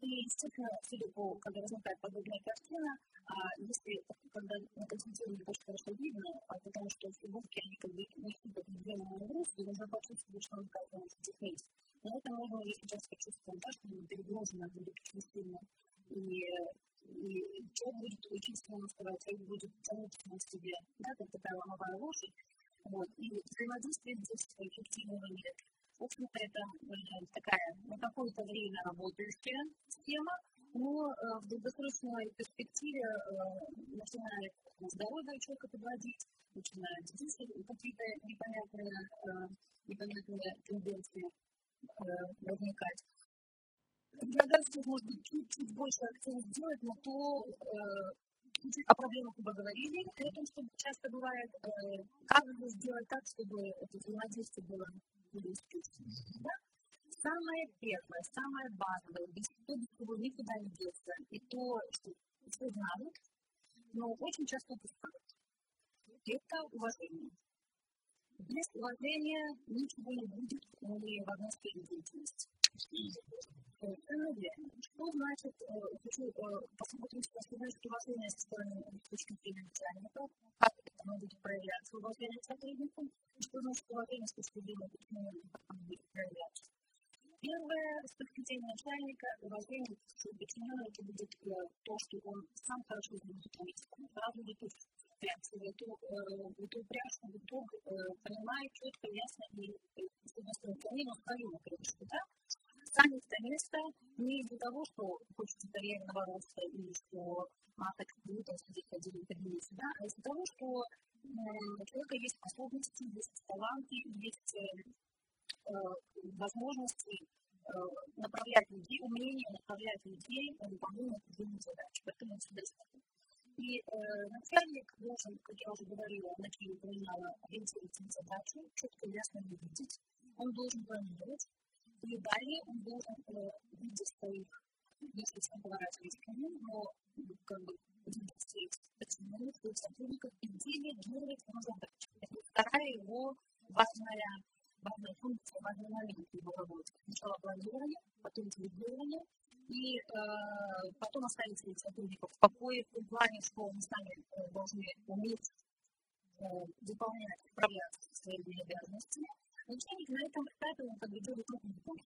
и, 0.03 0.27
естественно, 0.27 0.69
судя 0.83 1.09
по, 1.15 1.35
когда 1.39 1.61
возникает 1.61 1.99
подобная 2.01 2.41
картина, 2.45 2.99
а 3.27 3.35
если, 3.59 4.03
когда 4.33 4.55
на 4.75 4.87
консультировании 4.87 5.47
очень 5.47 5.65
хорошо 5.65 5.91
видно, 5.93 6.31
а 6.49 6.59
потому 6.59 6.91
что 6.91 7.11
фигурки, 7.13 7.63
они 7.63 7.77
как 7.77 7.93
бы 7.95 8.03
несут 8.03 8.59
определенную 8.59 9.19
нагрузку, 9.21 9.63
и 9.63 9.67
нужно 9.67 9.87
почувствовать, 9.87 10.43
что 10.43 10.59
он 10.59 10.69
как-то 10.69 10.99
есть. 11.47 11.67
Но 12.03 12.19
это 12.19 12.31
можно 12.35 12.59
уже 12.59 12.75
сейчас 12.75 13.07
почувствовать, 13.07 13.61
да, 13.63 13.71
что 13.71 13.89
перегружено 14.11 14.67
будет 14.75 14.91
очень 14.91 15.23
сильно. 15.23 15.59
И, 16.11 16.43
и 17.07 17.63
человек 17.73 18.03
будет 18.03 18.27
очень 18.27 18.57
сильно 18.57 18.85
уставать, 18.85 19.23
человек 19.23 19.47
будет 19.47 19.71
тянуть 19.83 20.19
на 20.27 20.39
себе, 20.41 20.75
да, 20.99 21.11
как 21.17 21.31
такая 21.31 21.55
ломовая 21.63 21.97
лошадь. 21.97 22.35
Вот. 22.91 23.07
И 23.19 23.31
взаимодействия 23.31 24.15
здесь 24.19 24.51
эффективного 24.59 25.27
нет. 25.31 25.57
В 26.03 26.05
общем-то, 26.05 26.35
это 26.35 26.61
такая 27.31 27.62
на 27.62 27.62
какое-то 28.03 28.43
время 28.43 28.79
работающая 28.91 29.63
система, 29.87 30.35
но 30.75 30.91
э, 30.91 31.15
в 31.39 31.47
долгосрочной 31.47 32.27
перспективе 32.35 33.07
э, 33.07 33.31
начинает 33.95 34.53
здоровье 34.81 35.39
человека 35.39 35.69
подводить, 35.71 36.23
начинают 36.55 37.05
здесь 37.07 37.37
какие-то 37.39 38.05
непонятные, 38.27 38.91
э, 38.91 39.31
непонятные 39.87 40.51
тенденции 40.67 41.25
возникать. 42.43 43.01
Предлагаю, 44.13 44.63
может 44.87 45.07
быть, 45.07 45.23
чуть-чуть 45.25 45.75
больше 45.75 46.03
акцент 46.15 46.41
сделать 46.47 46.83
на 46.83 46.95
то, 47.03 47.43
о 48.87 48.95
проблемах 48.95 49.35
мы 49.39 49.53
говорили, 49.53 49.99
и 49.99 50.29
о 50.29 50.33
том, 50.33 50.47
что 50.47 50.63
часто 50.77 51.11
бывает, 51.11 51.51
как 52.29 52.45
сделать 52.69 53.09
так, 53.09 53.23
чтобы 53.27 53.67
это 53.67 53.99
взаимодействие 53.99 54.67
было 54.69 54.87
успешным. 55.51 56.07
Да? 56.39 56.72
Самое 57.23 57.63
первое, 57.79 58.23
самое 58.35 58.69
базовое, 58.75 59.31
без 59.31 59.47
чего 59.47 60.17
никуда 60.17 60.55
не 60.59 60.71
деться, 60.75 61.13
и 61.31 61.39
то, 61.39 61.79
что 61.93 62.11
все 62.51 62.67
знают, 62.67 63.15
но 63.93 64.11
очень 64.19 64.45
часто 64.45 64.75
упускают, 64.75 65.23
это 66.27 66.57
уважение. 66.73 67.31
Без 68.43 68.67
уважения 68.75 69.55
ничего 69.69 70.11
не 70.11 70.27
будет 70.27 70.67
в 70.81 71.31
одной 71.31 71.51
сфере 71.53 71.83
деятельности. 71.87 72.51
Совершенно 73.79 74.35
верно. 74.35 74.71
Что 74.83 75.05
значит, 75.15 75.55
хочу 76.03 76.27
посмотреть, 76.77 77.31
что 77.31 77.55
значит 77.55 77.87
уважение 77.87 78.31
со 78.31 78.41
стороны 78.41 78.83
точки 79.09 79.35
зрения 79.43 79.63
начальника, 79.63 80.27
как 80.59 80.73
это 80.75 81.03
будет 81.07 81.39
проявляться 81.41 81.99
уважение 81.99 82.41
к 82.41 82.51
сотрудникам, 82.51 83.07
и 83.07 83.43
что 83.43 83.61
значит 83.61 83.87
уважение 83.91 84.27
с 84.27 84.35
точки 84.35 84.59
зрения 84.59 84.91
как 84.91 85.63
оно 85.71 85.83
будет 85.87 86.03
проявляться. 86.11 86.73
Первое, 87.43 87.99
с 88.07 88.15
точки 88.15 88.39
начальника, 88.63 89.27
уважение 89.43 89.99
к 89.99 90.39
подчиненному 90.39 90.87
это 90.87 91.03
будет 91.03 91.27
то, 91.83 91.95
что 91.99 92.15
он 92.23 92.39
сам 92.55 92.79
хорошо 92.87 93.19
знает 93.19 93.43
эту 93.43 94.07
сразу 94.15 94.39
будет 94.47 94.63
впрягся 94.63 95.59
в 95.59 95.63
эту, 95.67 95.87
в 95.91 96.63
эту 96.63 96.77
упряжку, 96.79 97.27
в 97.27 97.37
итог 97.43 97.67
понимает 98.23 98.71
четко, 98.79 99.11
ясно 99.11 99.43
и, 99.59 100.07
с 100.23 100.39
одной 100.39 100.55
стороны, 100.55 100.79
планирует 100.87 101.19
свою 101.19 101.51
крышку, 101.67 102.07
да, 102.07 102.21
станет 102.87 103.19
это 103.27 103.39
место 103.43 103.79
не 104.23 104.47
из-за 104.47 104.59
того, 104.63 104.85
что 104.95 105.03
хочется 105.35 105.67
карьерного 105.67 106.23
роста 106.31 106.63
или 106.71 106.95
что 106.95 107.51
а, 107.75 107.91
так 107.99 108.07
круто 108.23 108.55
сидеть 108.55 108.87
один 108.95 109.19
кабинете, 109.27 109.75
да, 109.75 109.91
а 109.99 110.07
из-за 110.07 110.23
того, 110.23 110.47
что 110.47 110.67
у 110.71 111.85
человека 111.91 112.15
есть 112.23 112.39
способности, 112.39 113.03
есть 113.03 113.35
таланты, 113.51 113.99
есть 114.23 114.55
возможности 116.37 117.19
направлять 118.17 118.69
людей, 118.71 118.99
умение 119.03 119.47
направлять 119.53 120.05
людей 120.05 120.51
на 120.59 120.69
выполнение 120.69 121.17
определенных 121.17 121.63
задач. 121.63 122.03
Поэтому 122.05 122.37
всегда 122.39 122.63
и 123.63 123.79
э, 123.79 123.83
начальник 124.33 124.87
должен, 124.99 125.39
как 125.45 125.57
я 125.61 125.71
уже 125.73 125.85
говорила, 125.85 126.35
в 126.35 126.39
начале 126.39 126.75
упоминала, 126.75 127.29
ориентироваться 127.43 128.03
на 128.03 128.11
задачу, 128.11 128.59
четко 128.75 129.07
и 129.07 129.13
ясно 129.13 129.39
ее 129.39 129.57
видеть. 129.61 130.01
Он 130.37 130.53
должен 130.53 130.85
планировать. 130.85 131.47
И 132.03 132.19
далее 132.19 132.61
он 132.67 132.83
должен 132.83 133.17
э, 133.29 133.51
видеть 133.79 134.13
своих, 134.19 134.49
если 135.01 135.39
все 135.39 135.55
поворачивать 135.63 136.17
к 136.19 136.27
но 136.33 136.83
как 137.45 137.61
бы 137.63 137.77
видеть 138.07 138.41
своих 138.41 139.79
сотрудников 139.79 140.33
и 140.41 140.49
делегировать 140.49 141.43
ему 141.47 141.61
задачи. 141.63 142.11
Это 142.21 142.37
вторая 142.51 142.89
его 142.99 143.37
важная 143.69 144.43
функция, 145.23 145.61
момент 145.63 146.19
в 146.19 146.35
его 146.35 146.53
работе. 146.59 146.93
Сначала 147.07 147.39
планирование, 147.41 148.03
потом 148.21 148.45
делегирование, 148.51 149.23
и 149.69 149.97
э, 149.97 150.03
потом 150.99 151.25
оставить 151.25 151.59
своих 151.59 151.79
сотрудников 151.79 152.31
в 152.33 152.39
покое, 152.39 152.83
в 152.85 152.95
том 152.95 153.05
плане, 153.07 153.41
что 153.41 153.65
они 153.71 153.81
сами 153.81 154.13
э, 154.19 154.51
должны 154.53 154.85
уметь 155.07 155.49
э, 156.39 156.45
выполнять, 156.83 157.41
справляться 157.47 158.01
со 158.03 158.15
своими 158.23 158.61
обязанностями. 158.67 159.29
Начальник 159.69 160.09
на 160.11 160.27
этом 160.27 160.45
этапе 160.45 160.83
он 160.83 160.99
подведет 160.99 161.39
крупный 161.47 161.81
пункт. 161.87 162.05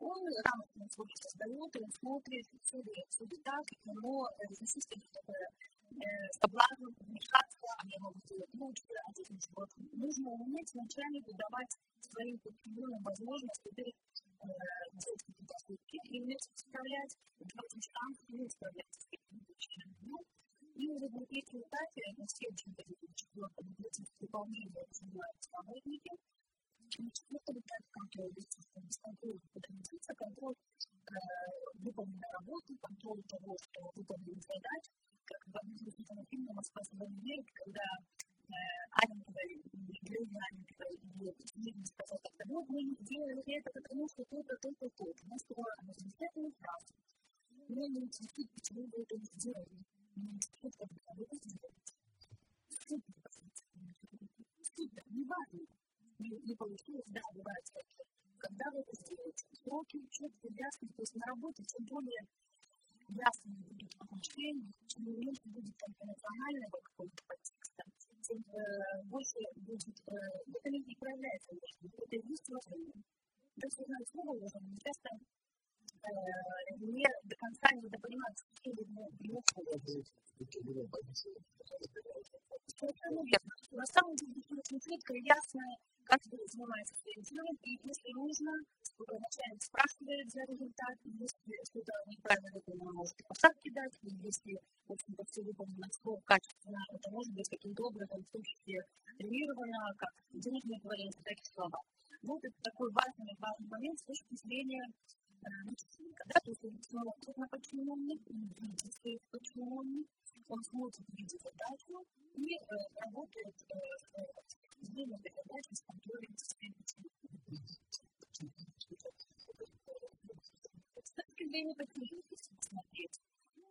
Он 0.00 0.18
грамотно 0.42 0.88
свой 0.90 1.08
создает, 1.14 1.70
он 1.76 1.90
смотрит, 1.92 2.46
все 2.64 2.78
ли, 2.78 3.04
все 3.08 3.24
ли 3.24 3.36
так, 3.44 3.64
но 3.84 4.26
здесь 4.50 4.74
есть 4.76 4.88
такое 4.88 5.46
соблазн 6.40 6.86
вмешаться, 7.00 7.66
а 7.78 7.82
я 7.86 7.98
могу 8.00 8.18
сделать 8.24 8.54
лучше, 8.54 8.92
а 9.04 9.12
здесь 9.12 9.30
ничего. 9.30 9.66
Нужно 9.92 10.30
уметь 10.30 10.74
начальнику 10.74 11.30
давать 11.36 11.72
своим 12.00 12.38
подчиненным 12.38 13.02
возможность 13.02 13.62
теперь 13.62 13.92
делать 14.40 15.22
какие-то 15.26 15.54
ошибки 15.54 15.96
и 16.08 16.20
уметь 16.22 16.48
справлять, 16.54 17.12
давать 17.38 17.74
им 17.74 17.82
шанс 17.82 18.16
и 18.28 19.16
какими-то 19.16 19.52
вещами. 19.52 19.90
И 20.80 20.88
уже 20.88 21.08
третьем 21.28 21.60
этапе, 21.60 22.02
на 22.16 22.26
следующем 22.26 22.72
этапе, 22.72 22.94
четвертом, 23.14 23.76
выполнение 24.20 24.86
занимаются 24.90 25.50
работники, 25.52 26.10
четвертый 26.90 27.60
этап 27.60 27.84
контроль, 27.92 28.32
естественно, 28.34 28.84
без 28.86 28.98
контроля 28.98 29.40
подразумевается 29.52 30.14
контроль 30.16 30.54
э, 30.56 31.14
выполненной 31.84 32.30
работы, 32.32 32.76
контроль 32.80 33.22
того, 33.28 33.56
что 33.60 33.90
выполнены 33.94 34.40
задачи, 34.40 34.90
в 35.46 35.56
одном 35.56 35.76
из 35.76 35.94
фильмов 36.28 36.56
«Москва 36.56 36.82
сегодня 36.84 37.20
верит», 37.22 37.46
когда 37.52 37.84
говорит, 39.30 39.62
героиня 40.02 40.40
Аня 40.50 40.64
говорит, 40.68 41.00
и 41.40 41.86
сказал, 41.86 42.18
так, 42.22 42.46
вот 42.46 42.68
мы 42.68 42.82
делали 43.00 43.42
это, 43.46 43.70
потому 43.70 44.08
что 44.08 44.24
то-то, 44.24 44.56
то-то, 44.60 44.88
то-то. 44.90 45.24
Она 45.26 45.38
сказала 45.38 45.74
замечательную 45.80 46.52
фразу. 46.58 46.94
Меня 47.68 47.88
не 47.88 48.00
интересует, 48.04 48.50
почему 48.50 48.82
вы 48.82 49.02
это 49.02 49.16
не 49.16 49.24
сделали. 49.24 49.76
Меня 50.16 50.32
интересует, 50.34 50.74
как 50.78 51.16
вы 51.16 51.24
это 51.24 51.48
сделаете. 51.48 51.94
Супер, 52.88 53.14
супер, 54.74 55.04
не 55.10 55.24
важно. 55.24 55.60
Не, 56.18 56.30
не 56.30 56.54
получилось, 56.56 57.06
да, 57.08 57.22
бывает 57.32 57.64
такие. 57.72 58.06
Когда 58.38 58.64
вы 58.72 58.80
это 58.80 58.96
сделаете? 58.96 59.44
Сроки 59.62 60.00
четко, 60.10 60.48
ясно, 60.48 60.88
то 60.88 61.02
есть 61.02 61.14
на 61.14 61.26
работе, 61.26 61.62
тем 61.62 61.84
более 61.86 62.26
ясно 63.10 63.50
будут 63.68 63.92
отношения, 63.98 64.72
чем 64.86 65.04
меньше 65.04 65.46
будет 65.46 65.74
эмоционального 66.00 66.78
какого-то 66.82 67.22
подтекста, 67.26 67.82
тем 68.22 68.38
э, 68.38 69.02
больше 69.04 69.38
будет, 69.56 69.98
э, 70.06 70.14
это 70.54 70.68
не 70.70 70.94
проявляется, 70.94 71.50
это 71.52 72.16
есть 72.16 72.48
уважение. 72.50 73.02
То 73.60 73.66
есть, 73.66 73.76
знаю, 73.76 74.04
слово 74.12 74.30
уважение 74.36 74.78
часто 74.84 75.08
э, 75.10 76.14
не 76.78 77.04
до 77.24 77.36
конца 77.36 77.68
не 77.74 77.88
понимают, 77.90 78.36
что 78.54 78.70
ему 78.70 79.10
Совершенно 82.80 83.20
верно. 83.28 83.54
На 83.72 83.86
самом 83.86 84.16
деле, 84.16 84.32
очень 84.56 84.80
четко 84.80 85.12
и 85.12 85.22
ясно 85.22 85.60
каждый 86.10 86.42
занимается 86.50 86.94
своим 86.98 87.22
делом, 87.22 87.56
и 87.62 87.70
если 87.70 88.10
нужно, 88.18 88.50
начальник 88.98 89.62
спрашивает 89.62 90.26
за 90.30 90.42
результат, 90.42 90.96
если 91.04 91.54
что-то 91.70 91.92
неправильно 92.10 92.50
выполнено, 92.54 92.92
может 92.92 93.14
и 93.20 93.24
посадки 93.30 93.70
дать, 93.70 93.94
и 94.02 94.10
если, 94.26 94.58
в 94.88 94.92
общем-то, 94.92 95.22
все 95.30 95.40
выполнено 95.42 95.88
срок 96.02 96.20
качественно, 96.24 96.82
это 96.90 97.06
может 97.10 97.32
быть 97.32 97.48
каким-то 97.48 97.84
образом, 97.84 98.18
в 98.18 98.32
том 98.32 98.42
числе 98.42 98.82
премировано, 99.16 99.80
как 99.96 100.12
денежные 100.34 100.78
эквиваленты, 100.78 101.22
так 101.22 101.38
и 101.38 101.46
слова. 101.54 101.80
Вот 102.22 102.40
это 102.44 102.58
такой 102.62 102.90
важный, 102.92 103.34
важный 103.38 103.68
момент 103.68 103.98
с 103.98 104.04
точки 104.04 104.34
зрения 104.34 104.84
начальника. 105.64 106.22
Да? 106.26 106.36
То 106.44 106.50
есть 106.50 106.64
он 106.64 106.76
смотрит 106.82 107.36
на 107.38 107.46
подчиненных, 107.48 108.18
он 108.28 108.40
видит 108.60 108.92
своих 108.92 109.20
подчиненных, 109.30 110.06
он 110.48 110.64
смотрит, 110.64 111.06
видит 111.16 111.40
задачу 111.40 112.04
и 112.36 112.54
э, 112.54 112.60
работает 113.06 113.56
э, 113.72 114.20
сделано 114.82 115.18
для 115.18 115.32
задачи 115.32 115.74
с 115.74 115.82
контролем 115.82 116.34
С 121.02 121.10
точки 121.12 121.48
зрения 121.48 121.74
потребности 121.74 122.54
посмотреть. 122.54 123.20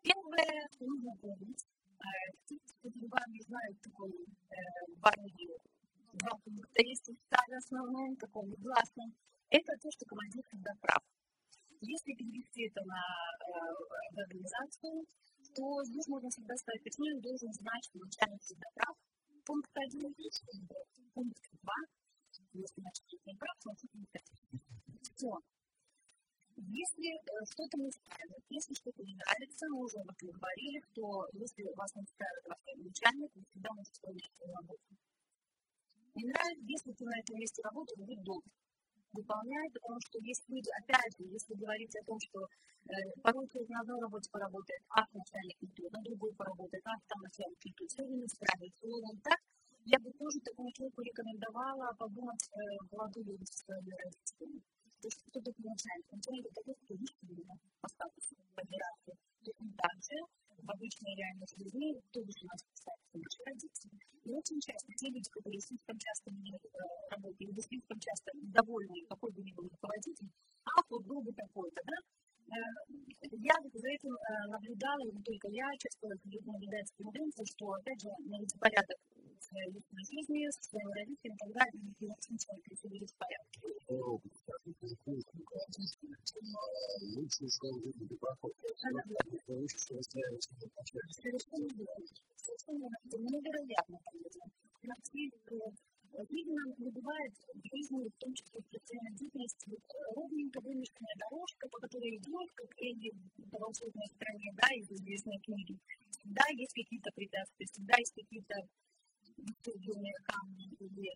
Первое, 0.03 0.69
нужно 0.79 1.15
помнить, 1.21 1.65
которые 2.81 3.09
вами 3.09 3.39
знают 3.45 3.81
такой 3.81 4.11
важный 5.01 5.33
два 6.13 6.31
пункта, 6.43 6.81
если 6.83 7.13
в 7.13 7.53
основном, 7.53 8.15
таком 8.15 8.49
негласном, 8.49 9.13
это 9.49 9.73
то, 9.81 9.91
что 9.91 10.05
командир 10.05 10.43
всегда 10.45 10.71
прав. 10.81 11.03
Если 11.81 12.13
перевести 12.13 12.67
это 12.67 12.81
на 12.85 13.01
э, 13.47 14.23
организацию, 14.79 15.05
то 15.55 15.83
здесь 15.83 16.07
можно 16.07 16.29
всегда 16.29 16.55
ставить, 16.55 16.83
почему 16.83 17.19
должен 17.21 17.53
знать, 17.53 17.83
что 17.83 17.99
начальник 17.99 18.41
всегда 18.41 18.67
прав, 18.75 18.95
пункт 19.45 19.71
1, 19.73 20.15
пункт 21.13 21.43
2, 21.61 21.73
если 22.53 22.81
начать 22.81 23.25
не 23.25 23.35
прав, 23.35 23.55
значит 23.61 23.93
не 23.93 24.05
Все. 25.15 25.31
Если 26.61 27.09
что-то 27.51 27.77
не 27.77 27.87
устраивает, 27.87 28.43
если 28.49 28.73
что-то 28.73 29.01
не 29.03 29.15
нравится, 29.15 29.65
мы 29.69 29.79
уже 29.79 29.97
об 29.99 30.11
этом 30.11 30.29
говорили, 30.29 30.81
то 30.93 31.27
если 31.33 31.63
вас 31.75 31.95
не 31.95 32.03
устраивает 32.03 32.45
ваш 32.47 32.59
начальник, 32.75 33.31
вы 33.33 33.43
всегда 33.49 33.69
можете 33.73 34.01
поменять 34.01 34.33
свою 34.35 34.53
работу. 34.53 34.83
Не 36.15 36.25
нравится, 36.25 36.65
если 36.67 36.91
ты 36.91 37.05
на 37.05 37.17
этом 37.17 37.39
месте 37.39 37.61
работаешь, 37.63 38.05
будет 38.05 38.23
долго 38.23 38.49
выполняет, 39.13 39.73
потому 39.73 39.99
что 40.01 40.19
есть 40.19 40.45
люди, 40.49 40.69
опять 40.81 41.13
же, 41.17 41.25
если 41.29 41.53
говорить 41.55 41.95
о 41.95 42.05
том, 42.05 42.17
что 42.19 42.39
э, 42.43 42.93
порой 43.23 43.47
человек 43.49 43.69
на 43.69 43.81
одной 43.81 43.99
работе 44.01 44.29
поработает, 44.31 44.81
а 44.89 45.01
начальник 45.13 45.57
не 45.61 45.69
тот, 45.73 45.91
на 45.91 46.01
другой 46.03 46.31
поработает, 46.33 46.83
а 46.85 46.93
там 47.07 47.19
начальник 47.21 47.59
не 47.65 47.73
тот, 47.73 47.89
все 47.89 48.03
время 48.03 48.27
справится, 48.27 48.85
он 48.85 49.17
так, 49.21 49.39
я 49.85 49.97
бы 49.99 50.11
тоже 50.13 50.37
такому 50.45 50.71
человеку 50.71 51.01
рекомендовала 51.01 51.93
подумать 51.97 52.45
э, 52.53 52.59
молодую 52.91 53.25
люди 53.25 53.45
со 53.45 53.57
своими 53.65 53.93
родителями. 53.97 54.61
То 55.01 55.07
есть 55.07 55.23
кто-то 55.31 55.49
начальник, 55.63 56.11
начальник 56.11 56.45
это 56.45 56.55
такой, 56.59 56.75
кто 56.75 56.93
не 56.93 57.43
по 57.79 57.87
статусу, 57.87 58.35
по 58.53 58.61
иерархии. 58.61 59.15
Точно 59.43 59.71
так 59.79 59.95
же 60.03 60.17
в 60.59 60.69
обычной 60.69 61.15
реальной 61.15 61.47
жизни 61.47 61.95
тоже 62.11 62.35
у 62.43 62.47
нас 62.51 62.61
касается 62.67 62.98
наших 63.17 63.45
родителей. 63.45 63.97
И 64.25 64.29
очень 64.31 64.59
часто 64.61 64.93
те 64.93 65.09
люди, 65.09 65.29
которые 65.29 65.59
слишком 65.59 65.97
часто 65.97 66.31
меняют 66.31 66.63
э, 66.65 66.77
работу 67.09 67.37
или 67.39 67.59
слишком 67.59 67.99
часто 67.99 68.31
довольны, 68.53 69.01
какой 69.09 69.31
бы 69.31 69.41
ни 69.41 69.53
был 69.53 69.65
руководитель, 69.65 70.29
а 70.65 70.81
вот 70.89 71.03
был 71.05 71.21
бы 71.21 71.33
такой-то, 71.33 71.81
да, 71.85 71.97
э, 72.53 72.89
я 73.41 73.55
за 73.73 73.89
этим 73.89 74.13
э, 74.13 74.47
наблюдала, 74.49 75.01
и 75.01 75.11
не 75.11 75.23
только 75.23 75.47
я, 75.49 75.65
часто 75.79 76.07
наблюдается 76.45 76.93
тенденция, 76.97 77.45
что, 77.45 77.73
опять 77.73 78.01
же, 78.01 78.09
навести 78.25 78.57
порядок 78.59 78.97
в 79.09 79.43
своей 79.43 79.71
жизни, 79.73 80.49
со 80.51 80.61
своими 80.69 80.93
родителями, 80.93 81.37
тогда 81.39 81.61
они 81.73 82.13
сначала 82.19 82.59
привели 82.61 83.05
в 83.05 83.15
порядке. 83.15 83.59
Лучше, 87.15 87.49
что 87.49 87.67
люди 87.69 88.15
проходят. 88.15 88.57
Лучше, 89.47 89.77
что 89.79 89.95
выстраиваются 89.95 90.51
Совершенно 91.17 92.89
невероятно, 93.17 93.99
Видно, 96.29 96.61
бывает 96.77 97.33
в 97.53 97.67
жизни, 97.69 98.09
в 98.09 98.17
том 98.19 98.33
числе 98.33 98.59
в 98.59 98.65
профессиональной 98.67 99.17
деятельности, 99.17 99.77
ровненько 100.15 100.59
вымышленная 100.59 101.15
дорожка, 101.17 101.69
по 101.69 101.79
которой 101.79 102.17
идет, 102.17 102.51
как 102.55 102.69
Эдди 102.77 103.11
в 103.37 103.51
волшебной 103.51 104.07
стране, 104.07 104.51
да, 104.53 104.67
из 104.75 104.91
известной 104.91 105.39
книги. 105.39 105.77
Всегда 106.11 106.43
есть 106.57 106.73
какие-то 106.73 107.11
препятствия, 107.15 107.65
всегда 107.67 107.95
есть 107.97 108.13
какие-то 108.13 108.55
бетонные 109.37 110.13
камни 110.25 110.67
или 110.79 111.15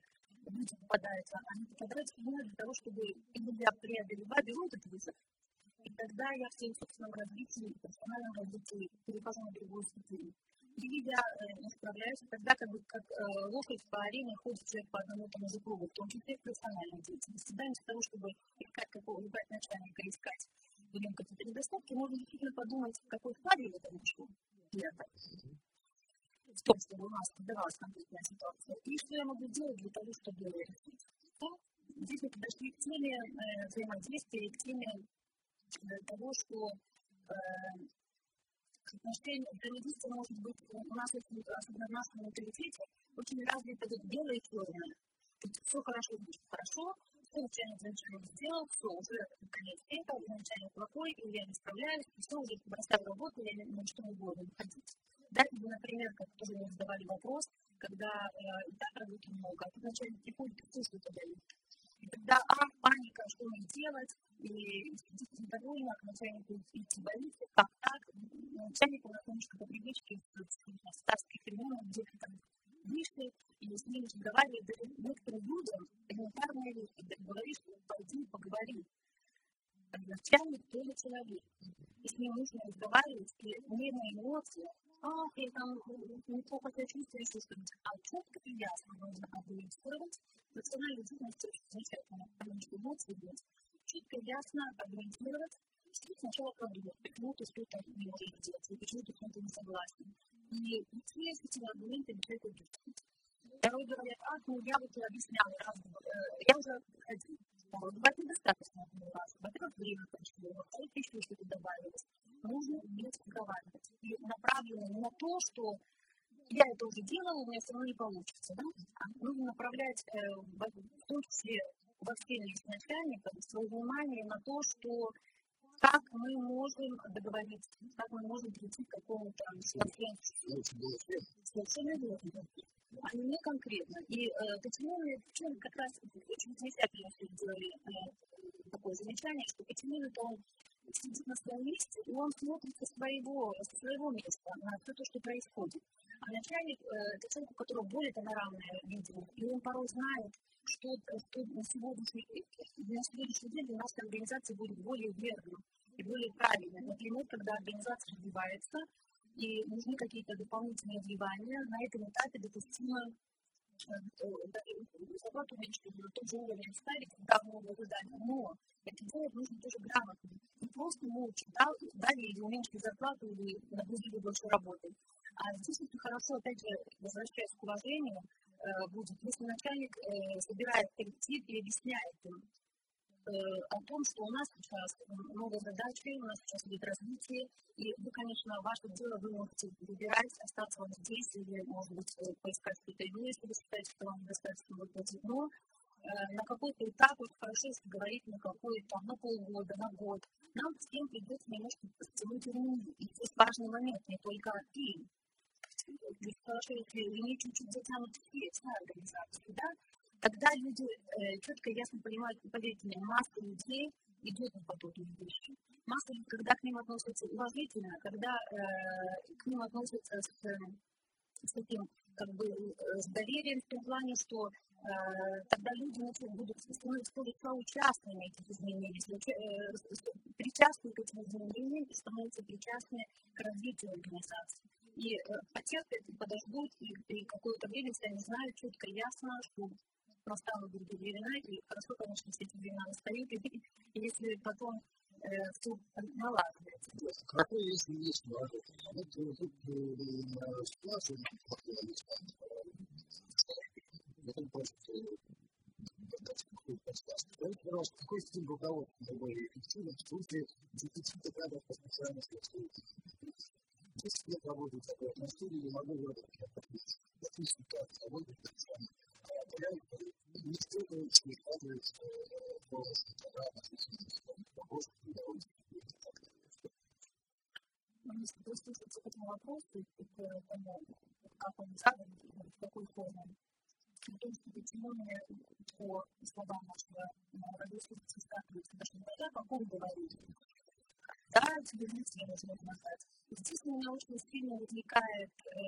люди 0.52 0.76
попадаются, 0.76 1.36
они 1.54 1.66
попадаются 1.66 2.16
именно 2.18 2.44
для 2.44 2.56
того, 2.56 2.74
чтобы 2.74 3.02
для 3.34 3.72
преодолевать, 3.80 4.46
берут 4.46 4.74
этот 4.74 4.92
вызов. 4.92 5.16
И 5.84 5.90
тогда 5.94 6.28
я 6.32 6.48
в 6.48 6.54
своем 6.54 6.76
собственном 6.76 7.14
развитии, 7.14 7.76
профессиональном 7.82 8.34
развитии 8.40 8.90
перехожу 9.06 9.42
на 9.44 9.52
другую 9.52 9.84
ступень. 9.84 10.34
И 10.76 10.88
видя, 10.90 11.22
не 11.62 11.70
справляюсь, 11.70 12.24
тогда 12.32 12.56
как 12.56 12.70
бы 12.72 12.80
как 12.88 13.04
э, 13.04 13.24
лошадь 13.54 13.84
по 13.92 14.02
арене 14.02 14.34
ходит 14.42 14.66
человек 14.66 14.90
по 14.90 15.00
одному 15.00 15.30
тому 15.30 15.48
же 15.48 15.60
кругу, 15.60 15.86
в 15.86 15.94
том 15.94 16.08
числе 16.10 16.36
в 16.36 16.42
профессиональной 16.42 17.02
деятельности. 17.04 17.54
Да, 17.54 17.64
вместо 17.66 17.86
того, 17.86 18.02
чтобы 18.02 18.30
искать 18.58 18.90
какого 18.90 19.22
искать 19.22 19.50
начальника, 19.52 20.02
искать 20.08 20.48
в 20.92 20.96
нем 20.98 21.14
какие-то 21.14 21.44
недостатки, 21.46 21.94
можно 21.94 22.18
действительно 22.18 22.54
подумать, 22.54 22.98
в 22.98 23.08
какой 23.08 23.34
стадии 23.36 23.70
это 23.70 23.90
нашло. 23.94 24.28
Чтобы 26.54 27.06
у 27.06 27.10
нас 27.10 27.28
создавалась 27.36 27.78
конкретная 27.78 28.24
ситуация. 28.24 28.76
И 28.86 28.98
что 28.98 29.16
я 29.16 29.26
могу 29.26 29.48
делать 29.48 29.78
для 29.78 29.90
того, 29.90 30.12
чтобы 30.14 30.50
решить. 30.50 31.04
Здесь 31.94 32.22
мы 32.24 32.30
подошли 32.30 32.72
к 32.72 32.80
теме 32.80 33.14
э, 33.16 33.68
взаимодействия, 33.68 34.50
к 34.50 34.58
теме 34.58 34.86
того, 36.08 36.32
что 36.34 36.58
э, 36.68 37.34
отношение 38.94 39.50
взаимодействия 39.54 40.14
может 40.14 40.38
быть 40.38 40.60
у 40.70 40.96
нас, 40.96 41.10
особенно 41.14 41.88
в 41.88 41.98
нашем 41.98 42.18
менталитете, 42.26 42.84
очень 43.18 43.42
развито 43.46 43.84
вот 43.90 44.04
белое 44.06 44.36
и 44.38 44.46
черное. 44.46 44.92
Все 45.44 45.82
хорошо, 45.82 46.16
значит 46.18 46.44
хорошо, 46.50 46.84
начальник 47.42 47.80
замечание 47.82 48.30
сделал, 48.32 48.68
все, 48.70 48.88
уже 48.88 49.18
конец 49.50 49.80
этого, 49.90 50.20
начальник 50.28 50.72
плохой, 50.74 51.12
и 51.12 51.24
я 51.30 51.44
не 51.46 51.54
справляюсь, 51.54 52.08
и 52.16 52.22
все, 52.22 52.36
уже 52.38 52.56
бросаю 52.66 53.04
работу, 53.06 53.42
я 53.42 53.66
на 53.66 53.86
что 53.86 54.04
буду 54.14 54.44
выходить. 54.46 54.92
Да, 55.34 55.42
например, 55.50 56.14
как 56.14 56.30
тоже 56.38 56.54
мне 56.54 56.70
задавали 56.70 57.06
вопрос, 57.10 57.50
когда 57.80 58.06
э, 58.06 58.70
и 58.70 58.74
так 58.78 58.94
работы 59.02 59.32
много, 59.34 59.66
а 59.66 59.72
тут 59.74 59.84
начальник 59.84 60.22
приходит 60.22 60.62
и 60.62 60.68
все 60.70 60.84
что-то 60.84 61.10
дает. 61.10 61.42
И 62.02 62.08
тогда 62.08 62.38
а, 62.38 62.62
паника, 62.82 63.24
что 63.34 63.46
мне 63.50 63.66
делать, 63.66 64.14
и 64.38 64.94
действительно 64.94 65.50
довольна, 65.50 65.90
к 65.98 66.04
начальнику 66.04 66.54
идти 66.54 67.02
в 67.02 67.04
больницу, 67.04 67.42
как 67.56 67.66
так, 67.82 68.02
начальник 68.14 69.02
у 69.06 69.10
нас 69.10 69.26
немножко 69.26 69.58
по 69.58 69.66
привычке, 69.66 70.22
с 70.22 70.98
старских 71.02 71.42
времен, 71.46 71.82
где-то 71.90 72.14
там 72.22 72.38
вышли, 72.86 73.34
и 73.62 73.66
с 73.74 73.88
ними 73.88 74.06
разговаривали, 74.06 74.62
даже 74.70 74.86
некоторым 75.02 75.42
людям 75.42 75.82
элементарные 76.10 76.74
вещи, 76.78 77.02
ты 77.10 77.16
говоришь, 77.18 77.62
пойди 77.88 78.26
поговори. 78.30 78.86
Начальник 79.98 80.62
тоже 80.70 80.94
человек, 80.94 81.42
и 82.04 82.08
с 82.08 82.18
ним 82.20 82.36
нужно 82.36 82.60
разговаривать, 82.68 83.34
и 83.40 83.50
мирные 83.66 84.14
эмоции, 84.14 84.68
а, 85.04 85.28
ты 85.36 85.52
там 85.52 85.70
неплохо 86.28 86.72
себя 86.72 86.86
чувствуешь, 86.88 87.28
что 87.28 87.56
а 87.60 87.92
четко 88.02 88.40
и 88.44 88.52
ясно 88.56 88.92
нужно 89.04 89.28
аргументировать, 89.32 90.16
национальная 90.56 91.04
деятельность 91.04 91.44
очень 91.44 91.66
замечательно, 91.70 92.26
потому 92.40 92.62
что 92.62 92.76
эмоции 92.76 93.16
есть, 93.20 93.44
четко 93.86 94.16
и 94.18 94.26
ясно 94.26 94.64
аргументировать, 94.80 95.54
сначала 95.92 96.52
подумать, 96.58 96.98
почему 97.04 97.34
ты 97.34 97.46
что-то 97.46 97.78
не 97.86 98.08
можешь 98.08 98.34
делать, 98.40 98.68
и 98.70 98.76
почему 98.78 99.02
ты 99.04 99.14
с 99.14 99.18
чем-то 99.20 99.40
не 99.42 99.50
согласен. 99.50 100.08
И 100.52 100.82
идти 100.82 101.34
с 101.34 101.44
этими 101.44 101.68
аргументами 101.68 102.20
человеку. 102.22 102.50
Второй 103.60 103.86
говорят, 103.86 104.20
а, 104.24 104.40
ну 104.48 104.60
я 104.64 104.76
вот 104.80 104.92
объяснял 104.92 105.50
раз, 105.60 105.78
я 106.48 106.54
уже 106.58 106.74
ходил. 107.06 107.38
Бывает 107.74 108.18
недостаточно 108.18 108.84
один 108.86 109.10
раз. 109.10 109.30
Во-первых, 109.40 109.74
время 109.78 110.06
прошло, 110.12 110.54
во-вторых, 110.54 110.92
еще 110.94 111.18
что-то 111.22 111.46
добавилось. 111.46 112.06
Нужно 112.44 112.78
уметь 112.86 113.18
разговаривать. 113.18 113.88
И 114.02 114.14
направлено 114.22 114.86
не 114.94 115.00
на 115.02 115.10
то, 115.18 115.32
что 115.42 115.64
я 116.50 116.66
это 116.70 116.86
уже 116.86 117.02
делала, 117.64 117.64
у 117.64 117.64
меня 117.64 117.64
все 117.64 117.74
равно 117.74 117.86
не 117.86 117.94
получится. 117.94 118.54
Да? 118.56 118.64
Нужно 119.22 119.46
направлять, 119.46 120.04
э, 120.14 120.18
в 120.36 121.06
том 121.08 121.22
числе 121.24 121.60
во 122.02 122.14
всех 122.16 122.44
начальников, 122.68 123.34
свое 123.40 123.68
внимание 123.68 124.26
на 124.26 124.36
то, 124.44 124.60
что 124.64 125.12
как 125.80 126.02
мы 126.12 126.32
можем 126.44 126.96
договориться, 127.10 127.72
как 127.96 128.12
мы 128.12 128.22
можем 128.28 128.52
прийти 128.52 128.84
к 128.84 128.90
какому-то. 128.90 129.44
Совершенно 131.44 131.96
верно. 132.00 132.42
А 133.02 133.18
не 133.18 133.38
конкретно. 133.42 133.98
И 134.08 134.28
э, 134.28 134.32
мы, 134.64 135.18
почему 135.26 135.56
как 135.60 135.76
раз 135.76 135.92
очень 136.04 136.56
замечательно 136.58 137.10
сделали 137.10 137.72
э, 137.74 138.70
такое 138.72 138.94
замечание, 138.94 139.46
что 139.48 139.64
то 140.14 140.22
он 140.22 140.38
сидит 140.92 141.26
на 141.28 141.36
своем 141.36 141.64
месте, 141.66 142.02
и 142.06 142.12
он 142.12 142.30
смотрит 142.32 142.76
со 142.76 142.86
своего, 142.86 143.54
со 143.62 143.76
своего 143.78 144.12
места 144.12 144.50
на 144.62 144.72
все 144.82 144.92
то, 144.94 145.04
что 145.06 145.20
происходит. 145.20 145.82
А 146.20 146.26
начальник, 146.32 146.80
э, 146.82 146.96
это 147.16 147.26
человек, 147.30 147.52
у 147.52 147.56
которого 147.56 147.86
более 147.88 148.14
панорамное 148.14 148.76
видео, 148.84 149.20
и 149.36 149.46
он 149.46 149.60
порой 149.62 149.88
знает, 149.88 150.32
что, 150.66 150.90
что 150.96 151.40
на, 151.56 151.64
сегодняшний, 151.64 152.26
на 152.78 153.04
сегодняшний 153.04 153.52
день 153.52 153.68
для 153.68 153.78
нашей 153.78 154.02
организации 154.08 154.56
будет 154.56 154.80
более 154.80 155.12
верным 155.12 155.60
и 155.98 156.04
более 156.04 156.32
правильным. 156.36 156.86
Например, 156.88 157.24
когда 157.28 157.54
организация 157.54 158.16
развивается, 158.16 158.80
и 159.36 159.66
нужны 159.66 159.94
какие-то 159.98 160.34
дополнительные 160.38 161.02
вливания, 161.02 161.60
на 161.68 161.78
этом 161.86 162.02
этапе 162.06 162.40
допустимо 162.40 163.00
зарплату 163.88 165.56
увеличить, 165.56 165.96
на 165.96 166.10
тот 166.14 166.26
же 166.30 166.38
уровень 166.38 166.74
ставить, 166.74 167.10
когда 167.16 167.40
много 167.44 167.72
ожидания. 167.72 168.18
Но 168.26 168.54
это 168.86 169.02
делать 169.06 169.34
нужно 169.34 169.56
тоже 169.62 169.78
грамотно. 169.80 170.30
Не 170.62 170.70
просто 170.70 171.06
молча 171.08 171.46
дали 171.54 172.22
или 172.22 172.40
уменьшили 172.40 172.80
зарплату, 172.80 173.26
или 173.28 173.60
нагрузили 173.72 174.20
больше 174.20 174.48
работы. 174.48 174.88
А 175.36 175.44
здесь 175.58 175.82
очень 175.82 176.00
хорошо, 176.00 176.36
опять 176.36 176.60
же, 176.62 176.70
возвращаясь 177.02 177.56
к 177.58 177.64
уважению, 177.64 178.22
будет, 178.94 179.18
если 179.22 179.44
начальник 179.44 179.92
собирает 180.40 180.88
коллектив 180.96 181.44
и 181.48 181.60
объясняет 181.60 182.16
им, 182.24 182.38
о 183.28 183.80
том, 183.88 184.00
что 184.04 184.24
у 184.24 184.32
нас 184.32 184.48
сейчас 184.56 184.90
новые 185.34 185.62
задачи, 185.64 186.20
у 186.20 186.26
нас 186.28 186.38
сейчас 186.44 186.68
идет 186.68 186.84
развитие, 186.84 187.48
и 187.78 187.94
вы, 187.98 188.10
конечно, 188.12 188.54
ваше 188.62 188.88
дело, 188.94 189.18
вы 189.20 189.32
можете 189.32 189.70
выбирать, 189.82 190.34
остаться 190.44 190.82
вам 190.82 190.92
здесь, 191.00 191.30
или, 191.36 191.64
может 191.66 191.94
быть, 191.94 192.12
поискать 192.42 192.78
какие-то 192.80 193.04
иные, 193.04 193.32
если 193.32 193.48
вы 193.48 193.54
считаете, 193.54 193.92
что 193.92 194.06
вам 194.06 194.20
достаточно 194.26 194.76
выплатить, 194.78 195.24
но 195.24 195.48
на 196.04 196.44
какой-то 196.44 196.84
этап, 196.84 197.16
вот 197.18 197.32
хорошо, 197.40 197.68
если 197.72 197.88
говорить 197.88 198.28
на 198.28 198.38
какой-то, 198.38 199.00
на 199.08 199.16
полгода, 199.16 199.74
на 199.78 199.90
год, 199.96 200.20
нам 200.54 200.72
всем 200.76 201.08
придется 201.08 201.48
немножко 201.48 201.88
постигнуть 201.98 202.46
ремни. 202.46 202.76
И 203.00 203.06
здесь 203.08 203.32
важный 203.40 203.70
момент, 203.72 204.04
не 204.08 204.18
только 204.20 204.52
им. 204.76 205.08
Ведь 205.88 206.40
хорошо, 206.44 206.72
если 206.76 207.00
ремни 207.08 207.40
чуть-чуть 207.40 207.72
затянут 207.72 208.12
все, 208.12 208.52
вся 208.52 208.70
организация, 208.84 209.56
да, 209.56 209.70
тогда 210.24 210.48
люди 210.56 210.88
э, 210.88 211.38
четко 211.44 211.70
и 211.70 211.76
ясно 211.76 212.00
понимают, 212.00 212.40
поверьте 212.52 212.88
мне, 212.88 212.98
масса 213.04 213.40
людей 213.44 213.92
идет 214.24 214.56
на 214.56 214.64
подобные 214.64 215.12
вещи. 215.20 215.52
Масса, 215.86 216.14
когда 216.28 216.56
к 216.56 216.64
ним 216.64 216.78
относятся 216.78 217.28
уважительно, 217.28 217.92
когда 218.00 218.32
э, 218.32 219.36
к 219.38 219.46
ним 219.46 219.62
относятся 219.62 220.16
с, 220.24 220.32
с 221.44 221.52
таким 221.52 221.84
как 222.16 222.30
бы 222.36 222.46
с 222.48 223.08
доверием 223.12 223.60
в 223.60 223.68
том 223.68 223.84
плане, 223.84 224.14
что 224.16 224.48
э, 224.48 224.90
тогда 225.50 225.72
люди 225.76 226.00
будут 226.32 226.58
становиться 226.60 227.12
соучастными 227.42 228.28
этих 228.32 228.50
изменений, 228.50 228.96
э, 228.96 229.74
причастны 230.38 230.92
к 230.92 231.00
этим 231.00 231.20
изменениям 231.24 231.84
и 231.84 231.94
становятся 231.94 232.42
причастны 232.44 233.04
к 233.34 233.40
развитию 233.42 233.92
организации. 233.92 234.70
И 234.96 235.18
э, 235.18 235.20
потерпят, 235.52 236.06
подождут, 236.18 236.72
и, 236.80 236.94
и 237.12 237.26
какое-то 237.26 237.68
время, 237.68 237.92
они 237.92 238.20
знают 238.20 238.56
четко 238.56 238.88
и 238.88 238.94
ясно, 238.94 239.30
что 239.52 239.68
настала 240.26 240.68
другие 240.70 241.00
времена, 241.00 241.38
и 241.38 241.62
хорошо, 241.68 241.96
конечно, 241.98 242.32
все 242.32 242.46
эти 242.46 242.58
времена 242.58 242.84
настают, 242.88 243.32
и, 243.32 243.38
и 243.94 244.00
если 244.00 244.36
потом 244.44 244.82
э, 245.22 245.28
все 245.60 245.78
налаживается. 246.16 246.92
Какой, 247.28 247.64
если 247.64 247.94
есть 247.94 248.24
положение? 248.24 248.64
Вот 248.94 249.10
тут 249.12 249.52
ситуация, 250.68 251.18
это 254.26 254.42
просто 254.52 254.76
Скажите, 256.66 257.60
пожалуйста, 257.64 257.98
какой 258.00 258.22
стиль 258.22 258.46
руководства 258.46 259.06
наиболее 259.06 259.48
эффективен 259.48 259.96
в 259.96 260.08
случае 260.08 260.46
дефицита 260.74 261.32
кадров 261.32 261.62
по 261.64 261.74
специальности? 261.74 262.38
Десять 263.96 264.28
лет 264.28 264.46
работаю 264.46 264.82
в 264.82 264.86
такой 264.86 265.10
атмосфере, 265.10 265.56
не 265.58 265.70
могу 265.72 265.94
выработать 265.94 266.40
необходимость. 266.40 267.00
Отличный 267.22 267.66
кадр 267.66 267.90
работает, 269.60 270.14
не 270.44 270.54
прислушаться 278.44 279.02
к 279.02 279.08
этому 279.08 279.26
вопросу 279.26 279.68
и 279.74 280.06
как 281.38 281.60
он 281.60 281.68
задан, 281.78 282.08
в 282.34 282.60
какой 282.60 282.86
форме, 282.88 283.24
о 284.08 284.18
том, 284.18 284.34
что 284.34 284.52
почему 284.52 284.94
мне 284.94 285.20
по 285.78 286.06
словам 286.26 286.60
нашего 286.68 287.04
радиослушателя 287.60 288.44
даже 288.74 288.92
не 288.94 289.04
тогда, 289.04 289.30
как 289.34 289.52
он 289.52 289.64
говорит, 289.64 290.12
да, 291.30 291.42
мысли 291.88 292.26
нужно 292.28 292.56
помогать. 292.56 293.08
У 293.44 293.76
меня 293.76 293.92
очень 293.92 294.16
сильно 294.32 294.56
возникает 294.56 295.32
э, 295.36 295.60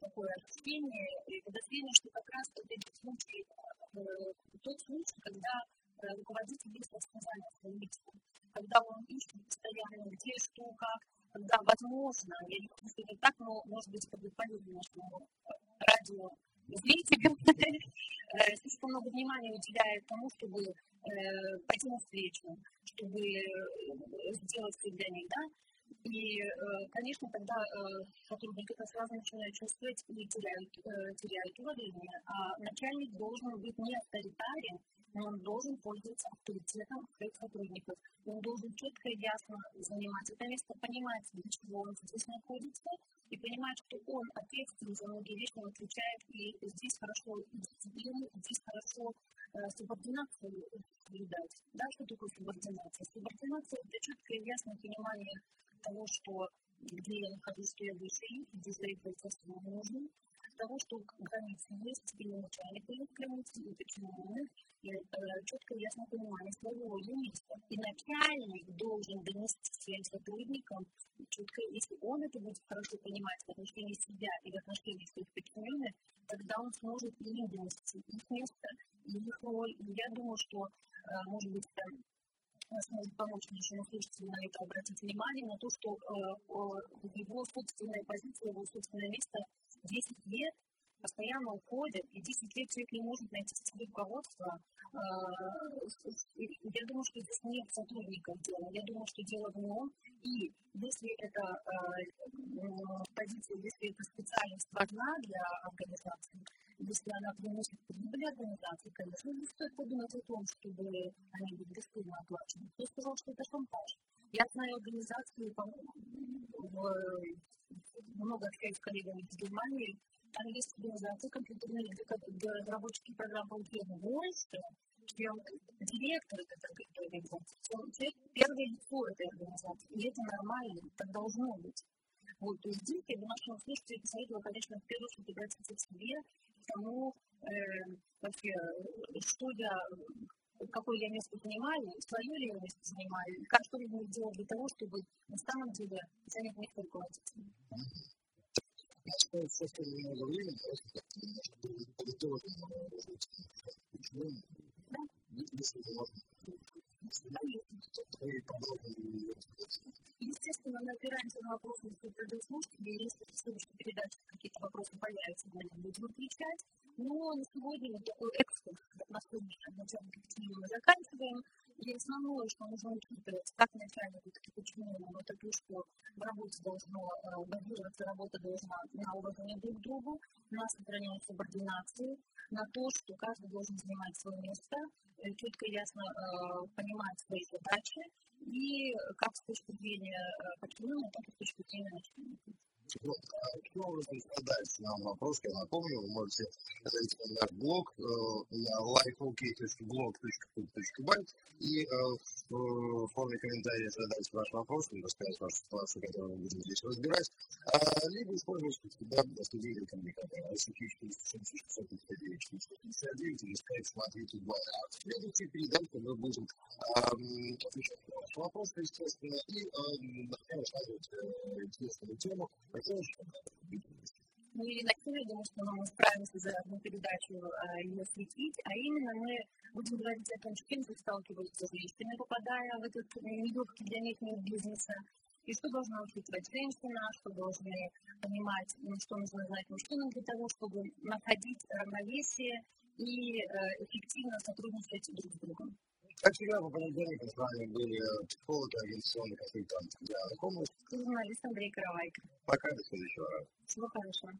такое 0.00 0.32
ощущение 0.40 1.04
и 1.28 1.42
подозрение, 1.44 1.92
что 1.92 2.08
как 2.08 2.24
раз 2.24 2.48
вот 2.56 2.64
эти 2.72 2.88
случаи, 2.88 3.44
э, 3.44 4.32
тот 4.64 4.80
случай, 4.80 5.20
когда 5.20 5.52
э, 5.60 6.16
руководитель 6.16 6.72
есть 6.72 6.88
рассказание 6.88 7.52
своим 7.60 7.76
лицам, 7.84 8.16
когда 8.48 8.80
он 8.80 9.04
ищет 9.12 9.36
постоянно, 9.44 10.08
где, 10.08 10.32
что, 10.40 10.64
как, 10.72 11.00
когда 11.36 11.60
возможно, 11.68 12.32
я 12.48 12.58
не 12.64 12.68
хочу 12.72 12.88
сказать 12.88 13.20
так, 13.20 13.34
но 13.44 13.60
может 13.68 13.92
быть 13.92 14.08
как 14.08 14.16
бы 14.16 14.30
полезно 14.32 14.80
нашему 14.80 15.28
радио 15.76 16.32
зрителям, 16.80 17.36
слишком 18.56 18.88
много 18.88 19.12
внимания 19.12 19.52
уделяет 19.52 20.00
тому, 20.08 20.32
чтобы 20.32 20.64
пойти 21.68 21.86
навстречу, 21.92 22.56
чтобы 22.88 23.20
сделать 24.32 24.76
свидание, 24.80 25.28
да, 25.28 25.44
и, 26.06 26.40
конечно, 26.90 27.26
тогда 27.32 27.58
сотрудник 28.28 28.70
это 28.70 28.84
сразу 28.86 29.14
начинает 29.14 29.54
чувствовать 29.54 30.00
и 30.08 30.14
теряют, 30.26 30.70
теряют 31.18 31.54
уважение. 31.58 32.16
А 32.26 32.54
начальник 32.62 33.10
должен 33.18 33.50
быть 33.58 33.78
не 33.78 33.94
авторитарен, 33.98 34.78
но 35.14 35.26
он 35.26 35.40
должен 35.40 35.74
пользоваться 35.78 36.28
авторитетом 36.30 37.00
своих 37.16 37.34
сотрудников. 37.34 37.96
Он 38.26 38.38
должен 38.40 38.70
четко 38.76 39.08
и 39.08 39.18
ясно 39.18 39.56
занимать 39.74 40.28
это 40.30 40.44
место, 40.46 40.74
понимать, 40.78 41.24
для 41.32 41.48
чего 41.48 41.80
он 41.88 41.94
здесь 42.02 42.26
находится, 42.26 42.90
и 43.30 43.36
понимает, 43.38 43.78
что 43.80 43.96
он 44.06 44.26
ответственен 44.34 44.94
за 44.94 45.08
многие 45.08 45.34
вещи, 45.34 45.58
он 45.58 45.68
отвечает, 45.72 46.20
и 46.30 46.54
здесь 46.62 46.98
хорошо 47.00 47.42
дисциплину, 47.52 48.28
здесь 48.38 48.60
хорошо 48.62 49.10
э, 49.10 49.58
субординацию 49.74 50.52
передать. 51.08 51.54
Да, 51.74 51.84
что 51.90 52.04
такое 52.06 52.30
субординация? 52.36 53.04
Субординация– 53.10 53.80
это 53.82 53.98
четкое 53.98 54.38
и 54.38 54.46
ясное 54.46 54.76
понимание 54.76 55.38
того, 55.86 56.06
что 56.06 56.48
где 56.80 57.20
я 57.20 57.30
нахожусь, 57.30 57.70
что 57.70 57.84
я 57.84 57.94
выше 57.94 58.24
их, 58.28 58.46
где 58.52 58.72
стоит 58.72 59.00
производство 59.00 59.54
нужно, 59.62 60.00
того, 60.56 60.78
что 60.80 60.96
границы 61.18 61.68
есть, 61.84 62.14
и 62.18 62.28
начальник 62.28 62.84
дает 62.86 63.08
границы, 63.12 63.60
и 63.60 63.74
подчиненных, 63.74 64.48
и 64.82 64.88
э, 64.88 65.00
четкое 65.44 65.78
ясное 65.78 66.06
понимание 66.06 66.52
своего 66.52 66.96
места. 66.96 67.54
И 67.68 67.76
начальник 67.76 68.64
должен 68.76 69.22
донести 69.22 69.72
своим 69.72 70.04
сотрудникам 70.04 70.86
четко, 71.28 71.60
если 71.70 71.96
он 72.00 72.22
это 72.22 72.40
будет 72.40 72.60
хорошо 72.68 72.96
понимать 73.02 73.40
в 73.46 73.50
отношении 73.50 73.94
себя 73.94 74.32
и 74.44 74.50
в 74.50 74.56
отношении 74.56 75.06
своих 75.06 75.28
подчиненных, 75.32 75.92
тогда 76.26 76.54
он 76.60 76.72
сможет 76.72 77.14
им 77.20 77.46
донести 77.48 77.98
их 78.06 78.24
место, 78.30 78.68
их 79.04 79.38
роль. 79.42 79.72
И 79.72 79.92
я 79.92 80.08
думаю, 80.14 80.36
что, 80.36 80.66
э, 80.66 80.70
может 81.26 81.52
быть, 81.52 81.68
там, 81.74 82.04
сможет 82.70 83.16
помочь 83.16 83.46
нашему 83.50 83.84
слушателю 83.84 84.28
на 84.30 84.40
это 84.44 84.58
обратить 84.64 85.00
внимание, 85.00 85.46
на 85.46 85.56
то, 85.58 85.68
что 85.70 85.94
э, 85.94 86.06
его 87.14 87.44
собственная 87.44 88.02
позиция, 88.04 88.50
его 88.50 88.64
собственное 88.66 89.08
место 89.08 89.38
10 89.84 90.26
лет 90.26 90.54
постоянно 91.00 91.52
уходят, 91.54 92.04
и 92.12 92.20
10 92.20 92.56
лет 92.56 92.68
человек 92.70 92.92
не 92.92 93.02
может 93.02 93.30
найти 93.32 93.54
себе 93.54 93.86
руководство. 93.86 94.58
Э, 94.92 94.98
я 96.36 96.82
думаю, 96.88 97.04
что 97.04 97.20
здесь 97.20 97.42
нет 97.44 97.68
сотрудников 97.70 98.40
дела. 98.42 98.68
Я 98.72 98.82
думаю, 98.86 99.06
что 99.06 99.22
дело 99.22 99.50
в 99.52 99.58
нем. 99.58 99.90
И 100.22 100.52
если 100.74 101.10
это 101.22 101.42
э, 101.42 102.06
позиция, 103.14 103.56
если 103.58 103.92
это 103.92 104.02
специальность 104.04 104.68
важна 104.72 105.08
для 105.22 105.42
организации, 105.64 106.40
если 106.78 107.08
она 107.08 107.32
приносит 107.38 107.78
прибыль 107.88 108.24
организации, 108.28 108.90
конечно, 108.92 109.30
не 109.32 109.46
стоит 109.46 109.74
подумать 109.76 110.14
о 110.14 110.20
том, 110.28 110.44
чтобы 110.44 110.84
они 110.84 111.50
были 111.56 111.72
бесплатно 111.72 112.12
оплачены. 112.20 112.68
Кто 112.74 112.84
сказал, 112.84 113.16
что 113.16 113.32
это 113.32 113.44
шантаж? 113.48 113.90
Я 114.32 114.44
знаю 114.52 114.76
организации, 114.76 115.54
много 118.16 118.46
общаюсь 118.46 118.76
с 118.76 118.80
коллегами 118.80 119.22
из 119.22 119.36
Германии, 119.36 119.98
есть 120.52 120.74
организации 120.76 121.28
компьютерные, 121.28 121.88
где 121.88 122.48
разработчики 122.50 123.12
программ 123.16 123.48
получают 123.48 123.88
больше, 124.00 124.58
чем 125.06 125.32
директор 125.80 126.38
этой 126.40 126.56
организации. 127.06 127.56
Он 127.78 127.88
первое 128.34 128.66
лицо 128.68 128.96
этой 129.08 129.26
организации. 129.32 129.88
И 129.96 130.08
это 130.08 130.20
нормально, 130.28 130.82
так 130.96 131.08
должно 131.12 131.48
быть. 131.62 131.80
Вот, 132.40 132.60
то 132.60 132.68
есть 132.68 132.82
здесь 132.84 133.04
я 133.08 133.16
бы 133.16 133.24
нашему 133.24 133.56
слушателю 133.64 134.00
посоветовала, 134.02 134.42
конечно, 134.42 134.76
в 134.76 134.84
первую 134.84 135.08
очередь 135.08 135.30
обратиться 135.32 135.72
к 135.72 135.80
себе, 135.80 136.12
тому, 136.68 137.14
э, 137.40 137.96
вообще, 138.20 138.52
что 139.24 139.46
я, 139.56 139.72
какое 140.68 140.96
я 141.00 141.08
место 141.16 141.38
занимаю, 141.40 141.86
свое 142.04 142.34
ли 142.36 142.46
я 142.52 142.60
место 142.60 142.82
занимаю, 142.82 143.32
как 143.48 143.60
что 143.64 143.78
буду 143.88 144.04
делать 144.12 144.36
для 144.36 144.46
того, 144.46 144.68
чтобы 144.68 145.00
на 145.28 145.38
самом 145.38 145.70
деле 145.72 145.96
занять 146.26 146.56
место 146.58 146.82
руководителя. 146.82 147.44
Остается 149.06 149.66
совсем 149.66 149.86
немного 149.86 150.24
времени, 150.26 150.56
просто 150.62 150.88
как-то 150.94 151.20
немножко 151.20 151.56
политологом 151.96 152.52
почему, 153.92 154.30
если 155.52 155.82
можно, 155.94 156.20
и 158.20 158.40
подробнее 158.40 159.34
Естественно, 160.18 160.80
мы 160.82 160.92
опираемся 160.92 161.38
на 161.42 161.50
вопросы 161.50 161.90
радиослушателей, 162.02 163.04
если 163.04 163.24
в 163.24 163.38
следующей 163.38 163.76
передаче 163.76 164.18
какие-то 164.26 164.60
вопросы 164.60 164.96
появятся, 164.98 165.48
мы 165.52 165.62
будем 165.82 166.04
отвечать. 166.06 166.64
Но 166.96 167.34
на 167.34 167.44
сегодня 167.44 167.92
вот 167.92 168.04
такой 168.04 168.30
экспорт, 168.40 168.78
на 169.10 169.20
сегодня 169.20 169.52
начальник 169.76 170.16
мы 170.16 170.66
заканчиваем. 170.66 171.44
И 171.76 171.92
основное, 171.92 172.48
что 172.48 172.64
нужно 172.68 172.90
учитывать, 172.92 173.52
как 173.54 173.68
начальнику, 173.74 174.30
так 174.32 174.48
и 174.48 174.50
подчиненному, 174.52 175.20
это 175.20 175.36
то, 175.36 175.52
что 175.52 175.84
в 176.16 176.22
работе 176.22 176.62
должно 176.64 177.04
э, 177.04 177.44
базироваться, 177.44 178.04
работа 178.04 178.40
должна 178.40 178.76
на 178.94 179.12
уважение 179.12 179.60
друг 179.60 179.78
другу, 179.82 180.18
на 180.50 180.66
сохранение 180.68 181.20
субординации, 181.20 182.16
на 182.50 182.64
то, 182.72 182.88
что 182.96 183.12
каждый 183.16 183.50
должен 183.50 183.76
занимать 183.76 184.16
свое 184.16 184.40
место, 184.40 184.76
э, 185.18 185.28
четко 185.36 185.66
и 185.66 185.72
ясно 185.72 186.00
э, 186.00 186.66
понимать 186.74 187.20
свои 187.20 187.44
задачи, 187.44 188.00
и 188.40 188.94
как 189.18 189.36
с 189.36 189.42
точки 189.42 189.76
зрения 189.76 190.16
подчиненного, 190.60 191.12
так 191.12 191.28
и 191.28 191.32
с 191.32 191.36
точки 191.36 191.62
зрения 191.68 191.92
начальника. 191.92 192.65
Вот, 193.02 193.18
каким 193.62 193.82
образом 193.82 194.20
задать 194.20 194.78
нам 194.78 195.02
вопрос, 195.02 195.40
я 195.42 195.50
напомню, 195.58 196.02
вы 196.02 196.08
можете 196.08 196.44
зайти 196.84 197.16
на 197.18 197.26
наш 197.40 197.50
блог 197.52 197.92
э, 197.98 198.02
на 198.50 198.80
lifeok.blog.bay 198.94 201.26
и 201.58 201.82
э, 201.82 201.86
в 202.50 203.08
форме 203.08 203.38
комментария 203.38 203.88
задать 203.90 204.32
ваш 204.32 204.52
вопрос, 204.52 204.92
или 204.92 205.02
рассказать 205.02 205.40
вашу 205.40 205.56
ситуацию, 205.56 206.02
которую 206.02 206.36
мы 206.36 206.42
будем 206.42 206.60
здесь 206.60 206.84
разбирать, 206.84 207.28
а, 207.72 207.78
либо 208.10 208.32
использовать 208.34 208.78
да, 209.00 209.24
студийный 209.42 209.86
коммуникатор 209.86 210.38
ICQ 210.52 210.88
459 210.88 212.40
459 212.40 213.42
или 213.42 213.54
сказать 213.54 213.86
смотрите. 213.86 214.38
А 214.46 214.52
в 214.90 214.94
следующей 214.94 215.48
передаче 215.48 215.98
мы 215.98 216.14
будем 216.14 216.46
отвечать 216.94 217.98
на 218.08 218.16
ваши 218.20 218.38
вопросы, 218.38 218.80
естественно, 218.80 219.36
и 219.48 219.68
рассказывать 220.54 221.10
интересную 221.64 222.16
тему, 222.18 222.48
ну 224.56 224.64
и 224.64 224.80
начали, 224.88 225.20
думаю, 225.28 225.44
что 225.44 225.60
мы 225.68 225.84
справимся 225.84 226.38
за 226.40 226.50
одну 226.64 226.80
передачу 226.80 227.36
а, 227.44 227.76
ее 227.80 228.00
осветить, 228.00 228.56
а 228.64 228.72
именно 228.72 229.12
мы 229.20 229.32
будем 229.76 230.00
говорить 230.00 230.32
о 230.32 230.40
том, 230.40 230.56
с 230.56 230.64
кем 230.64 230.80
сталкиваются 230.80 231.68
женщины, 231.68 232.12
попадая 232.16 232.72
в 232.80 232.84
этот 232.88 233.08
нелегкий 233.20 233.84
для 233.84 234.00
них 234.00 234.16
мир 234.20 234.40
бизнеса, 234.40 234.96
и 235.44 235.52
что 235.52 235.68
должна 235.68 236.02
учитывать 236.02 236.48
женщина, 236.48 237.00
что 237.20 237.30
должны 237.36 237.76
понимать, 238.20 238.70
ну, 238.80 238.96
что 238.96 239.16
нужно 239.20 239.44
знать 239.44 239.68
мужчинам 239.68 240.08
для 240.08 240.24
того, 240.24 240.48
чтобы 240.48 240.80
находить 241.04 241.62
равновесие 241.68 242.64
и 242.96 243.40
э, 243.40 243.48
эффективно 243.84 244.40
сотрудничать 244.40 245.04
друг 245.12 245.32
с 245.32 245.38
другом. 245.38 245.76
Как 246.22 246.32
всегда, 246.32 246.60
по 246.60 246.70
понедельникам 246.70 247.28
с 247.28 247.36
вами 247.36 247.66
были 247.66 247.96
э, 247.96 248.26
психолог 248.26 248.72
и 248.72 248.76
организационный 248.78 249.36
консультант 249.36 249.90
Диана 250.00 250.36
Комус. 250.40 250.68
И 250.90 250.96
журналист 250.96 251.44
Андрей 251.44 251.70
Каравайко. 251.70 252.22
Пока, 252.46 252.70
до 252.74 252.82
следующего 252.84 253.30
раза. 253.30 253.46
Всего 253.66 253.88
хорошего. 253.88 254.32